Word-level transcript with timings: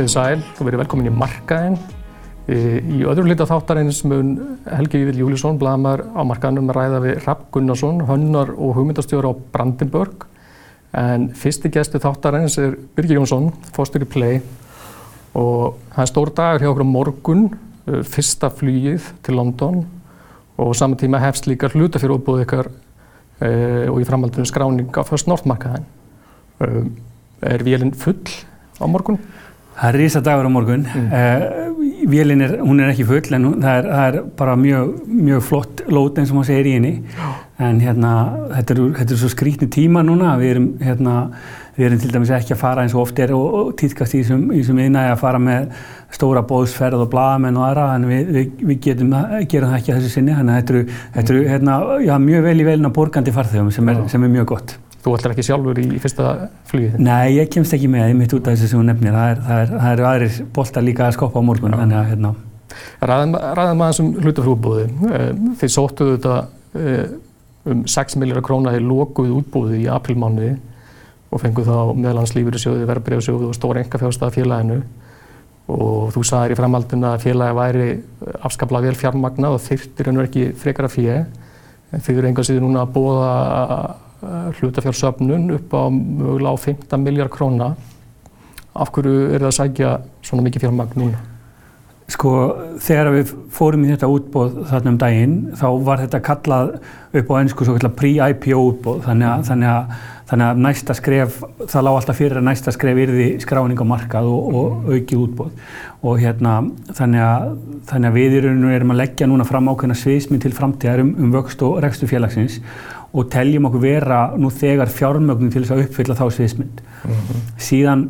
Komið 0.00 0.14
sæl 0.14 0.38
og 0.40 0.60
verið 0.64 0.80
velkomin 0.80 1.08
í 1.10 1.12
markaðinn. 1.12 1.74
Í 2.48 3.02
öðru 3.04 3.26
lita 3.28 3.44
þáttarins 3.44 3.98
mun 4.08 4.30
Helgi 4.64 4.96
Vívill 4.96 5.18
Júlísson, 5.20 5.58
blamar 5.60 6.00
á 6.16 6.24
markaðnum, 6.24 6.70
ræða 6.72 7.02
við 7.04 7.18
Rapp 7.26 7.42
Gunnarsson, 7.52 7.98
hönnar 8.08 8.48
og 8.54 8.78
hugmyndastjóra 8.78 9.28
á 9.28 9.36
Brandenburg. 9.52 10.24
En 10.96 11.26
fyrsti 11.36 11.68
gæstu 11.68 12.00
þáttarins 12.00 12.56
er 12.62 12.78
Birgir 12.96 13.18
Jónsson, 13.18 13.50
fórstur 13.76 14.06
í 14.06 14.08
Play. 14.08 14.38
Og 15.36 15.76
það 15.90 16.06
er 16.06 16.10
stór 16.14 16.32
dagur 16.38 16.64
hjá 16.64 16.70
okkur 16.70 16.86
á 16.88 16.94
morgun, 16.94 17.44
uh, 17.84 18.00
fyrsta 18.00 18.48
flýið 18.56 19.10
til 19.20 19.36
London. 19.36 19.84
Og 20.56 20.72
saman 20.80 20.96
tíma 20.96 21.20
hefst 21.20 21.50
líka 21.50 21.68
hluta 21.74 22.00
fyrir 22.00 22.16
óbúið 22.16 22.46
ykkar 22.46 22.72
uh, 22.72 23.84
og 23.92 24.00
í 24.00 24.08
framhaldinu 24.08 24.48
skráning 24.48 24.88
á 24.96 25.04
First 25.04 25.28
North 25.28 25.44
markaðin. 25.44 25.84
Uh, 26.56 26.88
er 27.52 27.68
vélinn 27.68 27.92
full 27.92 28.24
á 28.80 28.88
morgun? 28.88 29.20
Það 29.80 29.88
er 29.88 29.96
risa 29.96 30.20
dagur 30.20 30.44
á 30.44 30.52
morgun. 30.52 30.82
Mm. 30.84 31.08
Uh, 31.08 31.70
vélinn 32.10 32.44
er, 32.44 32.58
hún 32.60 32.82
er 32.82 32.90
ekki 32.92 33.06
full 33.08 33.36
en 33.36 33.46
hún, 33.48 33.54
það, 33.62 33.78
er, 33.78 33.86
það 33.94 34.08
er 34.08 34.26
bara 34.36 34.56
mjög, 34.60 34.90
mjög 35.08 35.46
flott 35.46 35.82
lót 35.88 36.20
eins 36.20 36.32
og 36.32 36.36
maður 36.36 36.50
segir 36.50 36.68
í 36.68 36.74
henni. 36.76 36.92
En 37.60 37.80
hérna, 37.80 38.10
þetta 38.54 38.74
er, 38.74 38.82
þetta 38.98 39.16
er 39.16 39.20
svo 39.22 39.30
skrítni 39.32 39.68
tíma 39.72 40.02
núna. 40.04 40.34
Við 40.40 40.52
erum, 40.54 40.66
hérna, 40.84 41.14
við 41.78 41.88
erum 41.88 42.02
til 42.02 42.12
dæmis 42.12 42.34
ekki 42.36 42.54
að 42.56 42.60
fara 42.60 42.84
eins 42.84 42.96
og 42.96 43.06
oft 43.06 43.22
er 43.24 43.32
og, 43.36 43.56
og 43.60 43.72
týðkast 43.80 44.18
í 44.18 44.22
þessum 44.24 44.82
innægi 44.84 45.14
að 45.14 45.22
fara 45.22 45.40
með 45.42 45.72
stóra 46.12 46.44
bóðsferð 46.44 47.06
og 47.06 47.10
bladamenn 47.14 47.60
og 47.60 47.68
aðra. 47.70 47.88
En 47.96 48.06
við, 48.10 48.36
við, 48.36 48.52
við 48.60 48.84
getum, 48.88 49.16
gerum 49.48 49.72
það 49.72 49.80
ekki 49.80 49.94
að 49.94 50.02
þessu 50.02 50.14
sinni. 50.18 50.36
Þannig 50.36 50.54
að 50.54 50.62
þetta 50.62 50.76
eru, 50.76 51.00
þetta 51.16 51.36
eru 51.36 51.48
hérna, 51.54 51.80
já, 52.04 52.14
mjög 52.28 52.46
vel 52.50 52.56
í 52.58 52.68
velina 52.68 52.94
borgandi 53.00 53.36
farþegum 53.36 53.74
sem 53.76 53.92
er, 53.92 54.06
sem 54.12 54.28
er 54.28 54.38
mjög 54.38 54.52
gott. 54.54 54.78
Þú 55.00 55.14
ætlar 55.16 55.32
ekki 55.32 55.46
sjálfur 55.46 55.78
í 55.80 55.98
fyrsta 56.02 56.32
flugið? 56.68 56.98
Nei, 57.00 57.38
ég 57.38 57.48
kemst 57.52 57.72
ekki 57.72 57.88
með, 57.88 58.10
ég 58.10 58.18
mitt 58.18 58.34
út 58.36 58.44
af 58.44 58.52
þessu 58.52 58.68
sem 58.68 58.80
hún 58.82 58.90
nefnir. 58.90 59.14
Það, 59.16 59.30
er, 59.32 59.38
það, 59.46 59.62
er, 59.62 59.92
eru 59.94 60.06
aðrir 60.10 60.40
boltar 60.56 60.84
líka 60.84 61.06
að 61.06 61.14
skoppa 61.16 61.40
á 61.40 61.44
morgun. 61.48 61.76
Þannig 61.78 61.96
að, 61.96 62.10
hérna. 62.10 62.32
Ræðum 63.00 63.32
maður 63.32 63.86
þessum 63.86 64.10
hlutafrúbúði. 64.20 64.84
Þeir 65.60 65.72
sóttuðu 65.72 66.18
þetta 66.18 66.34
um 67.70 67.84
6 67.88 68.18
miljóra 68.20 68.42
króna 68.44 68.74
í 68.76 68.82
lokuð 68.84 69.32
útbúði 69.38 69.82
í 69.84 69.88
aprilmánuði 69.92 70.52
og 71.30 71.42
fenguð 71.42 71.70
þá 71.70 71.94
meðlans 71.94 72.34
lífyrirsjóði, 72.34 72.86
verbreyfsjóði 72.90 73.48
og 73.48 73.56
stóra 73.56 73.80
engafjárstað 73.84 74.36
félaginu. 74.36 74.82
Og 75.70 76.10
þú 76.12 76.24
sagðir 76.26 76.56
í 76.56 76.58
framhaldinu 76.58 77.06
að 77.08 77.24
félagi 77.24 77.56
væri 77.56 77.88
afskaplega 78.42 78.90
vel 78.90 78.98
fjármagnað 78.98 79.56
og 79.56 79.64
þyrtir 79.64 80.10
hennu 80.10 80.24
ekki 80.26 80.44
frekara 80.60 80.90
fjö. 80.90 81.20
Bóða 84.20 84.52
hlutafjársöfnun 84.58 85.50
upp 85.56 85.72
á 85.72 85.88
mögulega 85.88 86.52
á 86.52 86.56
15 86.60 87.00
miljard 87.00 87.30
króna. 87.32 87.74
Af 88.74 88.92
hverju 88.92 89.32
er 89.32 89.40
það 89.40 89.48
að 89.48 89.56
sækja 89.56 89.92
svona 90.22 90.44
mikið 90.44 90.66
fjármagn 90.66 91.00
núna? 91.00 91.20
Sko 92.10 92.30
þegar 92.82 93.12
við 93.14 93.32
fórum 93.54 93.84
í 93.86 93.90
þetta 93.92 94.08
útbóð 94.10 94.56
þarna 94.66 94.90
um 94.90 94.98
daginn 94.98 95.34
þá 95.56 95.66
var 95.86 96.00
þetta 96.02 96.20
kallað 96.26 96.72
upp 97.20 97.30
á 97.30 97.34
ennsku 97.38 97.66
svo 97.66 97.76
kallar 97.76 97.94
pre-IPO 97.96 98.64
útbóð 98.66 99.04
þannig 99.04 99.28
að, 99.30 99.44
þannig, 99.46 99.70
að, 99.70 100.00
þannig 100.32 100.46
að 100.48 100.62
næsta 100.66 100.96
skref, 100.98 101.38
það 101.70 101.86
lág 101.86 101.98
alltaf 102.00 102.18
fyrir 102.18 102.40
að 102.40 102.46
næsta 102.48 102.74
skref 102.74 103.02
yrði 103.04 103.28
skráning 103.44 103.78
á 103.78 103.86
markað 103.92 104.30
og, 104.30 104.50
og 104.50 104.90
aukið 104.90 105.22
útbóð 105.22 105.76
og 106.02 106.22
hérna 106.24 106.56
þannig 106.98 107.26
að, 107.28 107.50
þannig 107.92 108.10
að 108.10 108.18
við 108.18 108.38
erum 108.42 108.94
að 108.96 109.02
leggja 109.04 109.30
núna 109.30 109.46
fram 109.46 109.70
ákveðna 109.70 109.98
sviðsminn 110.02 110.42
til 110.42 110.56
framtíðar 110.56 111.04
um, 111.04 111.14
um 111.14 111.36
vöxt 111.36 111.62
og 111.62 111.78
rekstu 111.84 112.10
félagsins 112.10 112.58
og 113.12 113.30
teljum 113.30 113.66
okkur 113.66 113.82
vera 113.82 114.20
nú 114.38 114.50
þegar 114.54 114.92
fjármögnum 114.94 115.50
til 115.50 115.64
þess 115.64 115.74
að 115.74 115.86
uppfylla 115.86 116.18
þá 116.18 116.26
sviðsmynd. 116.36 116.82
Mm 116.82 117.16
-hmm. 117.16 117.48
Síðan 117.58 118.04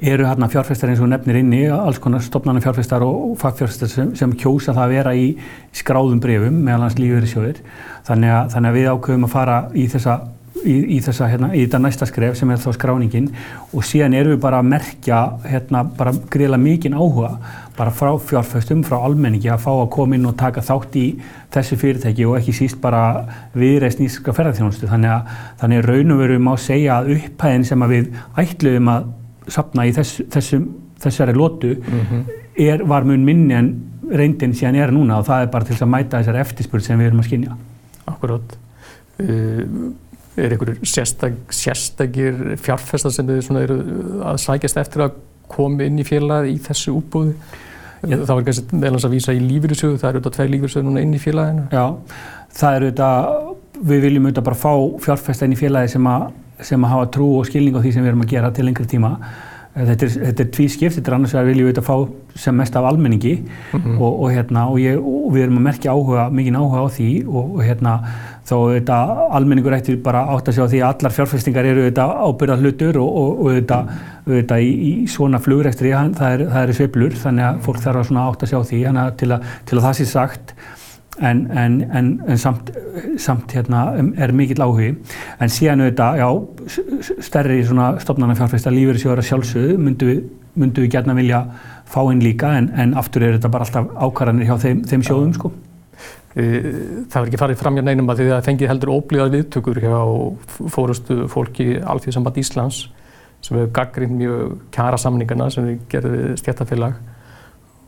eru 0.00 0.26
hérna 0.26 0.48
fjárfæstar 0.50 0.92
eins 0.92 1.00
og 1.02 1.08
nefnir 1.10 1.40
inni, 1.40 1.64
alls 1.66 1.98
konar 1.98 2.22
stopnarnar 2.22 2.62
fjárfæstar 2.62 3.02
og 3.02 3.38
fagfjárfæstar 3.38 3.90
sem, 3.90 4.14
sem 4.16 4.32
kjósa 4.32 4.72
það 4.72 4.84
að 4.84 4.94
vera 4.94 5.14
í 5.14 5.36
skráðum 5.74 6.20
brefum 6.22 6.60
meðal 6.62 6.86
hans 6.86 6.98
lífeyrisjóðir. 6.98 7.62
Þannig 8.06 8.52
þannig 8.54 8.70
að 8.70 8.78
við 8.78 8.90
ákveðum 8.92 9.24
að 9.26 9.32
fara 9.34 9.56
í 9.74 9.86
þessa, 9.90 10.20
í, 10.64 10.76
í 10.96 10.98
þessa, 11.04 11.28
hérna, 11.30 11.52
í 11.54 11.64
þetta 11.64 11.80
næsta 11.82 12.08
skref 12.08 12.36
sem 12.38 12.50
er 12.50 12.60
þá 12.62 12.72
skráningin 12.76 13.30
og 13.72 13.86
síðan 13.86 14.16
erum 14.18 14.36
við 14.36 14.42
bara 14.42 14.60
að 14.62 14.70
merkja, 14.72 15.22
hérna, 15.46 15.84
bara 15.98 16.14
greiðlega 16.30 16.62
mikinn 16.62 16.98
áhuga 16.98 17.36
bara 17.78 17.92
frá 17.94 18.10
fjárfæstum, 18.18 18.82
frá 18.86 18.98
almenningi 19.06 19.50
að 19.52 19.62
fá 19.62 19.70
að 19.70 19.90
koma 19.94 20.16
inn 20.18 20.26
og 20.26 20.34
taka 20.38 20.64
þátt 20.66 20.96
í 20.98 21.04
þessu 21.54 21.78
fyrirtæki 21.78 22.26
og 22.26 22.38
ekki 22.40 22.54
síst 22.56 22.80
bara 22.82 23.02
viðreist 23.54 24.02
nýska 24.02 24.34
ferðarþjónustu. 24.34 24.88
Þannig 24.90 25.14
að, 25.14 25.36
þannig 25.60 25.82
að 25.82 25.90
raun 25.92 26.14
og 26.14 26.22
veru 26.24 26.38
má 26.42 26.50
segja 26.58 26.98
að 26.98 27.12
upphæðin 27.14 27.66
sem 27.68 27.84
að 27.86 27.94
við 27.94 28.08
ætluðum 28.42 28.90
að 28.94 29.06
sapna 29.54 29.86
í 29.86 29.94
þess, 29.94 30.24
þessum, 30.34 30.66
þessari 31.04 31.36
lótu 31.38 31.76
mm 31.76 32.02
-hmm. 32.08 32.24
er, 32.66 32.84
var 32.90 33.06
mun 33.06 33.24
minni 33.24 33.54
en 33.54 33.70
reyndin 34.10 34.56
síðan 34.56 34.80
er 34.82 34.92
núna 34.92 35.20
og 35.20 35.28
það 35.28 35.42
er 35.44 35.52
bara 35.54 35.64
til 35.64 35.78
að 35.78 35.92
mæta 35.94 36.18
þessari 36.18 36.42
eftirspurð 36.42 36.84
sem 36.84 36.98
við 36.98 37.12
erum 37.12 37.22
að 37.22 37.30
skynja. 37.30 37.56
Akkurát. 38.08 38.58
Uh, 39.18 39.94
er 40.44 40.54
einhverjur 40.54 40.88
sérstak, 40.88 41.38
sérstakir 41.54 42.56
fjárfestar 42.62 43.14
sem 43.14 43.28
þið 43.28 43.60
eru 43.62 43.78
að 44.30 44.40
sækjast 44.44 44.80
eftir 44.82 45.06
að 45.08 45.16
koma 45.48 45.86
inn 45.88 46.00
í 46.00 46.06
félagi 46.06 46.54
í 46.54 46.58
þessu 46.62 46.94
útbúði? 46.98 47.36
Já. 47.98 48.14
Það 48.14 48.34
var 48.34 48.44
kannski 48.46 48.78
meðlans 48.78 49.06
að 49.08 49.14
vísa 49.16 49.34
í 49.34 49.40
lífyrirsögu, 49.42 49.96
það 49.98 50.10
eru 50.10 50.20
auðvitað 50.20 50.36
tvei 50.36 50.50
lífyrirsögu 50.52 50.86
núna 50.86 51.00
inn 51.02 51.16
í 51.16 51.22
félaginu. 51.22 51.64
Já, 51.74 51.86
það 52.60 52.76
eru 52.76 52.90
auðvitað, 52.90 53.48
við 53.90 54.04
viljum 54.06 54.28
auðvitað 54.28 54.46
bara 54.50 54.60
fá 54.60 54.74
fjárfesta 55.06 55.48
inn 55.48 55.56
í 55.56 55.58
félagi 55.58 55.96
sem 55.96 56.10
að 56.12 56.28
sem 56.64 56.84
að 56.84 56.94
hafa 56.94 57.10
trú 57.14 57.28
og 57.38 57.46
skilning 57.46 57.76
á 57.78 57.82
því 57.82 57.92
sem 57.94 58.04
við 58.04 58.12
erum 58.12 58.24
að 58.24 58.32
gera 58.32 58.50
til 58.54 58.66
lengri 58.66 58.86
tíma. 58.90 59.12
Þetta 59.78 60.06
er, 60.06 60.12
þetta 60.24 60.42
er 60.42 60.48
tví 60.56 60.64
skipt, 60.72 60.94
þetta 60.96 61.10
er 61.10 61.14
annars 61.14 61.34
að 61.36 61.48
viljum 61.52 61.68
við 61.68 61.74
þetta 61.76 61.84
fá 61.86 62.38
sem 62.42 62.56
mest 62.56 62.76
af 62.78 62.86
almenningi 62.88 63.34
mm 63.36 63.80
-hmm. 63.80 63.98
og, 64.00 64.22
og, 64.24 64.30
hérna, 64.32 64.64
og, 64.72 64.78
ég, 64.80 64.96
og 64.98 65.28
við 65.34 65.44
erum 65.44 65.60
að 65.60 65.66
merkja 65.68 65.92
áhuga, 65.92 66.24
mikinn 66.34 66.56
áhuga 66.56 66.82
á 66.82 66.86
því 66.96 67.10
og 67.28 67.60
hérna, 67.62 67.92
þá 68.48 68.56
þetta, 68.74 68.96
almenningur 69.38 69.76
ættir 69.76 70.00
bara 70.02 70.24
átt 70.34 70.48
að 70.48 70.56
sjá 70.56 70.64
því 70.66 70.80
að 70.82 70.88
allar 70.88 71.14
fjárfestingar 71.18 71.68
eru 71.68 71.84
þetta 71.84 72.06
ábyrða 72.26 72.58
hlutur 72.62 72.98
og 73.02 73.44
þetta, 73.58 73.78
þetta 74.26 74.58
í, 74.58 74.72
í 74.90 74.92
svona 75.06 75.38
flugræstri, 75.38 75.92
það 75.92 76.32
eru 76.32 76.48
er 76.62 76.72
sveplur 76.72 77.14
þannig 77.14 77.44
að 77.44 77.62
fólk 77.68 77.80
þarf 77.84 78.10
að 78.10 78.24
átt 78.24 78.42
að 78.42 78.52
sjá 78.54 78.60
því 78.72 78.82
til 79.20 79.32
að, 79.32 79.46
til 79.64 79.78
að 79.78 79.84
það 79.84 79.96
sé 80.00 80.04
sagt 80.04 80.54
en, 81.20 81.44
en, 81.50 81.78
en, 81.90 82.10
en 82.28 82.38
samt, 82.38 82.70
samt 83.20 83.54
hérna, 83.56 83.84
er 84.18 84.32
mikill 84.36 84.62
áhugi. 84.62 84.90
En 85.40 85.52
síðan 85.52 85.84
auðvitað, 85.84 86.20
já, 86.22 86.28
stærri 87.26 87.62
stofnarnafjárfæsta 87.66 88.72
lífeyrisjóðar 88.74 89.22
að 89.22 89.30
sjálfsögðu 89.30 89.78
myndu 89.82 90.10
við, 90.10 90.20
myndu 90.58 90.84
við 90.84 90.92
gætna 90.96 91.16
vilja 91.18 91.42
fá 91.88 92.02
inn 92.12 92.22
líka 92.22 92.52
en 92.58 92.94
aftur 92.98 93.24
er 93.24 93.38
þetta 93.38 93.50
bara 93.52 93.66
alltaf 93.66 93.90
ákvarðanir 93.96 94.50
hjá 94.50 94.56
þeim, 94.66 94.84
þeim 94.88 95.04
sjóðum 95.06 95.34
sko. 95.36 95.52
Það 96.38 97.14
verður 97.14 97.30
ekki 97.30 97.40
farið 97.40 97.58
fram 97.58 97.78
hjá 97.78 97.82
neinum 97.82 98.10
að 98.12 98.20
því 98.20 98.26
að 98.28 98.34
það 98.36 98.48
fengið 98.48 98.70
heldur 98.70 98.92
óblíðar 98.94 99.32
viðtökur 99.32 99.80
hjá 99.82 99.96
fórustu 100.70 101.16
fólki 101.32 101.68
Alþjóðsamband 101.80 102.38
Íslands 102.38 102.82
sem 103.42 103.56
hefur 103.56 103.72
gaggrind 103.74 104.18
mjög 104.18 104.58
kjara 104.74 104.98
samningarna 105.00 105.48
sem 105.50 105.66
við 105.66 105.80
gerðum 105.90 106.36
stjættafélag 106.38 106.98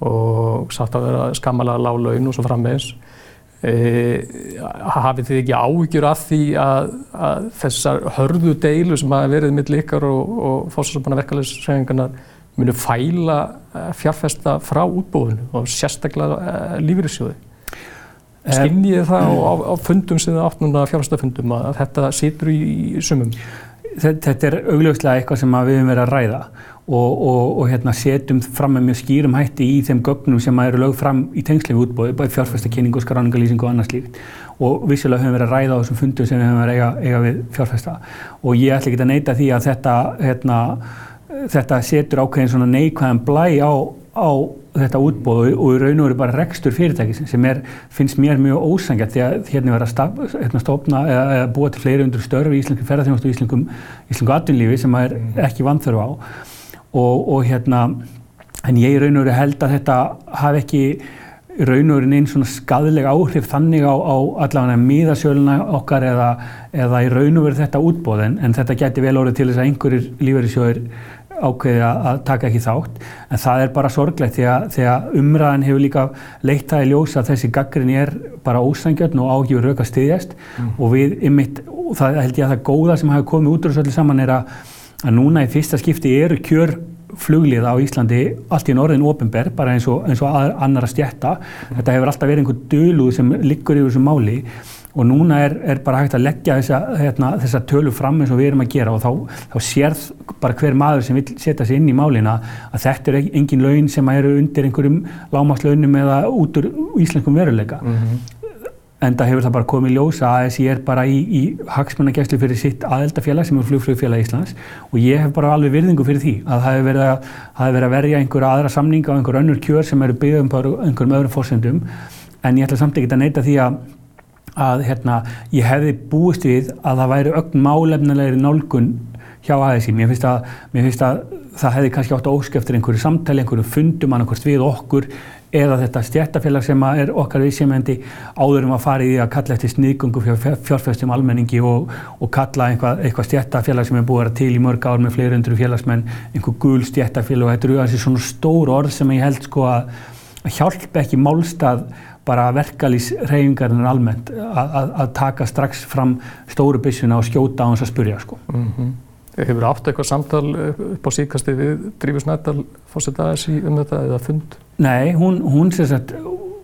og 0.07 0.73
satt 0.73 0.97
að 0.97 1.07
vera 1.09 1.25
skammalega 1.37 1.83
lág 1.85 2.01
laun 2.01 2.31
og 2.31 2.37
svo 2.37 2.45
frammeins. 2.47 2.95
E, 3.61 3.73
hafið 5.05 5.27
þið 5.29 5.39
ekki 5.43 5.53
áhyggjur 5.53 6.05
af 6.09 6.21
því 6.31 6.41
að, 6.57 6.87
að 7.13 7.49
þessar 7.61 8.07
hörðu 8.17 8.55
deilu 8.57 8.97
sem 8.97 9.13
hafa 9.13 9.29
verið 9.35 9.53
mitt 9.53 9.73
líkar 9.73 10.07
og, 10.09 10.31
og 10.49 10.71
fórsvarsabanna 10.73 11.19
verkefælisræðingarnar 11.21 12.15
munu 12.57 12.77
fæla 12.77 13.37
e, 13.75 13.83
fjárfesta 14.01 14.57
frá 14.65 14.81
útbóðinu 14.87 15.51
og 15.53 15.69
sérstaklega 15.69 16.41
uh, 16.41 16.75
lífyrirsjóði. 16.81 17.37
Skinnið 18.49 19.05
það 19.11 19.29
á, 19.29 19.53
á, 19.61 19.75
fundum 19.85 20.21
sem 20.23 20.33
það 20.33 20.47
átt 20.47 20.63
núna 20.65 20.87
fjárfestafundum 20.89 21.53
að 21.59 21.75
þetta 21.83 22.09
situr 22.17 22.53
í 22.55 23.03
sumum? 23.05 23.35
Þetta 23.91 24.47
er 24.47 24.59
augljóslega 24.71 25.19
eitthvað 25.19 25.41
sem 25.41 25.55
við 25.57 25.81
höfum 25.81 25.89
verið 25.91 26.05
að 26.05 26.13
ræða 26.15 26.43
og, 26.91 27.23
og, 27.23 27.59
og 27.61 27.69
hérna, 27.71 27.93
setjum 27.95 28.41
fram 28.43 28.75
með 28.75 28.87
mjög 28.89 28.99
skýrum 29.01 29.35
hætti 29.39 29.67
í 29.77 29.81
þeim 29.87 30.01
gögnum 30.07 30.41
sem 30.43 30.63
eru 30.65 30.81
lögð 30.83 30.97
fram 30.99 31.21
í 31.39 31.45
tengslega 31.47 31.83
útbóði, 31.85 32.15
bæði 32.19 32.35
fjárfæstakynningu, 32.35 33.03
skráningalýsingu 33.05 33.67
og 33.67 33.71
annars 33.71 33.93
líkt 33.95 34.19
og 34.59 34.89
vissilega 34.91 35.23
höfum 35.23 35.31
við 35.31 35.39
verið 35.39 35.47
að 35.47 35.55
ræða 35.55 35.77
á 35.77 35.81
þessum 35.81 36.01
fundum 36.01 36.29
sem 36.31 36.41
við 36.41 36.49
höfum 36.49 36.63
verið 36.65 36.73
að 36.73 36.81
eiga, 36.81 36.89
eiga 37.05 37.21
við 37.27 37.39
fjárfæsta 37.57 37.95
og 38.43 38.59
ég 38.59 38.75
ætla 38.75 38.91
ekki 38.91 39.01
að 39.01 39.11
neyta 39.13 39.37
því 39.39 39.51
að 39.55 39.69
þetta, 39.69 39.95
hérna, 40.27 40.59
þetta 41.55 41.81
setur 41.91 42.25
ákveðin 42.25 42.53
svona 42.55 42.71
neikvæðan 42.75 43.23
blæ 43.29 43.47
á, 43.63 43.73
á 44.19 44.31
þetta 44.75 45.01
útbóð 45.03 45.41
og, 45.51 45.71
í 45.75 45.79
raun 45.83 46.03
og 46.03 46.09
veru 46.09 46.19
bara 46.21 46.37
rekstur 46.37 46.75
fyrirtækis 46.75 47.25
sem 47.31 47.47
er, 47.49 47.63
finnst 47.95 48.21
mér 48.23 48.39
mjög 48.41 48.67
ósangjart 48.71 49.15
því 49.15 49.25
að 49.25 49.51
hérna 49.51 49.75
vera 49.75 49.89
að 49.89 50.37
hérna 50.37 50.63
stofna 50.63 51.03
eða, 51.11 51.41
búa 51.57 51.73
til 51.75 51.83
fleiri 51.83 52.07
undur 52.07 52.23
störfi 52.25 52.59
í 52.59 52.63
Íslengu 52.63 52.87
ferðarþjónustu 52.87 53.31
og 53.31 53.35
Íslengum, 53.35 53.65
Íslengu 54.13 54.37
atvinnlífi 54.37 54.79
sem 54.85 54.95
er 55.01 55.17
ekki 55.49 55.67
vanþörf 55.67 56.05
á. 56.05 56.09
Og, 56.91 57.17
og 57.35 57.45
hérna 57.47 57.87
en 58.67 58.79
ég 58.79 58.97
í 58.97 59.01
raun 59.03 59.19
og 59.19 59.27
veru 59.27 59.37
held 59.37 59.65
að 59.65 59.75
þetta 59.77 59.99
hafi 60.43 60.63
ekki 60.65 60.85
í 60.85 61.67
raun 61.67 61.91
og 61.91 62.01
veru 62.01 62.17
einn 62.17 62.29
svona 62.31 62.49
skadleg 62.49 63.07
áhrif 63.11 63.49
þannig 63.51 63.85
á, 63.85 63.95
á 63.95 64.17
allavega 64.47 64.79
miðasjöluna 64.81 65.57
okkar 65.81 66.07
eða, 66.07 66.29
eða 66.73 67.03
í 67.05 67.11
raun 67.13 67.41
og 67.41 67.49
veru 67.49 67.59
þetta 67.59 67.83
útbóð 67.91 68.23
en, 68.27 68.37
en 68.45 68.55
þetta 68.57 68.79
geti 68.85 69.05
vel 69.05 69.17
orðið 69.21 69.41
til 69.41 69.49
þess 69.51 69.61
að 69.61 69.69
einhverjir 69.69 70.07
lífeyrisjóðir 70.21 70.83
ákveði 71.41 71.83
að 71.87 72.21
taka 72.29 72.49
ekki 72.49 72.63
þátt 72.65 73.01
en 73.31 73.43
það 73.43 73.65
er 73.65 73.73
bara 73.77 73.93
sorglegt 73.93 74.37
því 74.37 74.47
að, 74.53 74.67
því 74.75 74.87
að 74.93 75.17
umræðan 75.21 75.67
hefur 75.67 75.85
líka 75.85 76.05
leitt 76.47 76.67
það 76.71 76.85
í 76.85 76.91
ljósa 76.93 77.23
að 77.23 77.33
þessi 77.33 77.51
gaggrinni 77.57 77.99
er 78.01 78.15
bara 78.45 78.63
ósangjöldn 78.65 79.23
og 79.25 79.33
ágjur 79.37 79.67
rauk 79.67 79.83
að 79.83 79.91
styðjast 79.91 80.37
mm. 80.37 80.71
og 80.77 80.95
við 80.95 81.17
ymmit, 81.31 81.63
það 81.99 82.21
held 82.23 82.41
ég 82.41 82.47
að 82.47 82.55
það 82.55 82.65
góða 82.71 83.01
sem 83.01 83.15
hafi 83.15 83.29
komið 83.33 83.55
út 83.55 83.67
úr 83.67 83.75
þessu 83.75 83.85
öllu 83.85 83.97
saman 83.97 84.25
er 84.25 84.35
að, 84.37 84.55
að 85.05 85.17
núna 85.19 85.45
í 85.47 85.53
fyrsta 85.53 85.81
skipti 85.81 86.17
eru 86.21 86.41
kjör 86.45 86.77
fluglið 87.21 87.67
á 87.67 87.75
Íslandi 87.83 88.21
allt 88.55 88.69
í 88.71 88.75
norðin 88.77 89.05
ofinber, 89.07 89.51
bara 89.57 89.75
eins 89.75 89.89
og, 89.91 90.05
eins 90.09 90.21
og 90.23 90.31
annar 90.31 90.87
að 90.87 90.93
stjætta. 90.93 91.33
Mm. 91.41 91.81
Þetta 91.81 91.97
hefur 91.97 92.13
alltaf 92.13 92.31
verið 92.31 92.43
einhver 92.45 92.61
döluð 92.71 93.17
sem 93.17 93.33
liggur 93.43 93.81
yfir 93.81 93.91
þessu 93.91 94.05
máli 94.05 94.37
og 94.95 95.07
núna 95.07 95.39
er, 95.45 95.55
er 95.73 95.83
bara 95.85 96.03
hægt 96.03 96.17
að 96.19 96.25
leggja 96.25 96.57
þessa, 96.59 96.81
hérna, 96.99 97.31
þessa 97.39 97.61
tölu 97.71 97.93
fram 97.95 98.19
eins 98.23 98.33
og 98.35 98.41
við 98.41 98.51
erum 98.51 98.65
að 98.65 98.73
gera 98.75 98.95
og 98.97 99.05
þá, 99.05 99.39
þá 99.53 99.59
sérð 99.69 100.03
bara 100.43 100.59
hver 100.59 100.77
maður 100.79 101.07
sem 101.07 101.21
vil 101.21 101.25
setja 101.37 101.67
sig 101.67 101.79
inn 101.79 101.89
í 101.93 101.95
málina 101.97 102.41
að 102.73 102.83
þetta 102.87 103.13
er 103.13 103.21
engin 103.29 103.63
laun 103.63 103.89
sem 103.93 104.11
eru 104.17 104.35
undir 104.41 104.67
einhverjum 104.67 104.99
lágmáttslaunum 105.31 105.97
eða 106.03 106.21
út 106.31 106.59
úr 106.59 106.69
íslenskum 106.99 107.39
veruleika. 107.39 107.79
Mm 107.83 107.97
-hmm. 107.97 108.37
En 109.01 109.15
það 109.17 109.29
hefur 109.31 109.43
það 109.43 109.53
bara 109.53 109.65
komið 109.65 109.93
ljósa 109.97 110.27
að 110.29 110.43
þessi 110.45 110.65
er 110.69 110.81
bara 110.85 111.07
í, 111.09 111.17
í 111.17 111.43
hagsmannagæslu 111.69 112.39
fyrir 112.39 112.57
sitt 112.57 112.83
aðeldafélag 112.85 113.47
sem 113.47 113.59
er 113.59 113.65
flugflugfélag 113.65 114.21
Íslands 114.21 114.55
og 114.93 114.99
ég 114.99 115.23
hef 115.23 115.33
bara 115.33 115.55
alveg 115.55 115.73
virðingu 115.73 116.05
fyrir 116.05 116.21
því 116.21 116.35
að 116.45 116.61
það 116.61 116.75
hefur 116.75 116.89
verið 116.89 117.07
að, 117.07 117.19
verið 117.73 117.85
að 117.87 117.91
verja 117.91 118.19
einhverja 118.19 118.51
aðra 118.51 118.69
samninga 118.69 119.13
og 119.13 119.17
einhver 119.17 119.41
önnur 119.41 119.61
kjör 119.61 119.83
sem 119.83 120.03
eru 120.03 120.13
byggðum 120.13 120.49
på 120.49 120.59
einhverjum 120.85 121.17
öðrum 121.17 121.33
fórsendum 121.33 121.81
en 122.43 122.59
ég 122.59 122.67
ætla 122.67 122.77
samt 122.77 122.99
ekki 122.99 123.09
að 123.13 123.23
neyta 123.23 123.43
því 123.43 123.57
að 123.57 123.79
að 124.55 124.87
hérna, 124.89 125.21
ég 125.55 125.69
hefði 125.69 125.97
búist 126.11 126.47
við 126.49 126.73
að 126.81 127.03
það 127.03 127.13
væri 127.15 127.35
ögn 127.41 127.67
málefnilegri 127.67 128.41
nálgun 128.41 128.95
hjá 129.47 129.57
ASI. 129.57 129.93
Mér 129.97 130.11
finnst 130.11 130.27
að, 130.29 130.49
mér 130.75 130.89
finnst 130.89 131.05
að 131.05 131.21
það 131.61 131.77
hefði 131.77 131.93
kannski 131.95 132.17
átt 132.17 132.31
að 132.31 132.39
óskeftir 132.39 132.79
einhverju 132.79 133.03
samtali, 133.03 133.43
einhverju 133.43 133.67
fundum 133.67 134.17
annarkvæmst 134.17 134.49
við 134.49 134.65
okkur 134.65 135.09
eða 135.51 135.81
þetta 135.81 136.03
stjættafélag 136.07 136.63
sem 136.63 136.83
er 136.87 137.11
okkar 137.11 137.43
viðsefnendi 137.43 137.97
áður 138.39 138.69
um 138.69 138.75
að 138.77 138.85
fara 138.85 139.07
í 139.07 139.09
því 139.11 139.17
að 139.25 139.33
kalla 139.35 139.57
eftir 139.57 139.73
sniðgungu 139.73 140.23
fjárfæstum 140.69 141.11
almenningi 141.15 141.59
og, 141.67 141.91
og 142.23 142.31
kalla 142.35 142.69
eitthvað, 142.71 143.03
eitthvað 143.03 143.29
stjættafélag 143.31 143.89
sem 143.89 143.99
er 143.99 144.07
búið 144.07 144.21
að 144.21 144.23
vera 144.23 144.37
til 144.41 144.51
í 144.55 144.63
mörg 144.63 144.87
ár 144.87 145.03
með 145.03 145.17
fleiri 145.17 145.35
hundru 145.35 145.59
félagsmenn, 145.59 146.07
einhver 146.31 146.57
gul 146.63 146.87
stjættafélag 146.87 147.49
og 147.49 147.55
þetta 147.57 147.71
eru 147.73 148.05
svona 148.05 148.25
stór 148.29 148.71
orð 148.77 148.95
sem 148.95 149.11
ég 149.17 149.27
held 149.27 149.43
sko 149.49 149.67
að 149.73 149.91
hjálpa 150.55 151.03
ekki 151.03 151.19
málstað 151.21 151.83
bara 152.31 152.49
verkalýsreyfingarinn 152.55 153.87
almennt 153.91 154.31
að 154.31 155.13
taka 155.19 155.47
strax 155.49 155.85
fram 155.91 156.19
stóru 156.51 156.81
byssuna 156.83 157.19
og 157.21 157.27
skjóta 157.27 157.67
á 157.67 157.71
hans 157.71 157.85
að 157.85 157.93
spurja 157.93 158.21
sko. 158.23 158.39
Mm 158.53 158.67
-hmm. 158.67 158.91
Hefur 159.41 159.65
átt 159.65 159.87
eitthvað 159.89 160.09
samtal 160.09 160.47
upp 160.97 161.07
á 161.07 161.11
síkasti 161.11 161.53
við 161.55 161.93
Drífus 162.03 162.27
Nættal 162.27 162.65
fórsett 162.93 163.21
aðeins 163.21 163.49
í 163.49 163.61
um 163.65 163.77
þetta 163.79 164.03
eða 164.07 164.19
fund? 164.19 164.57
Nei, 164.79 165.13
hún, 165.13 165.41
hún, 165.43 165.71
sagt, 165.73 166.13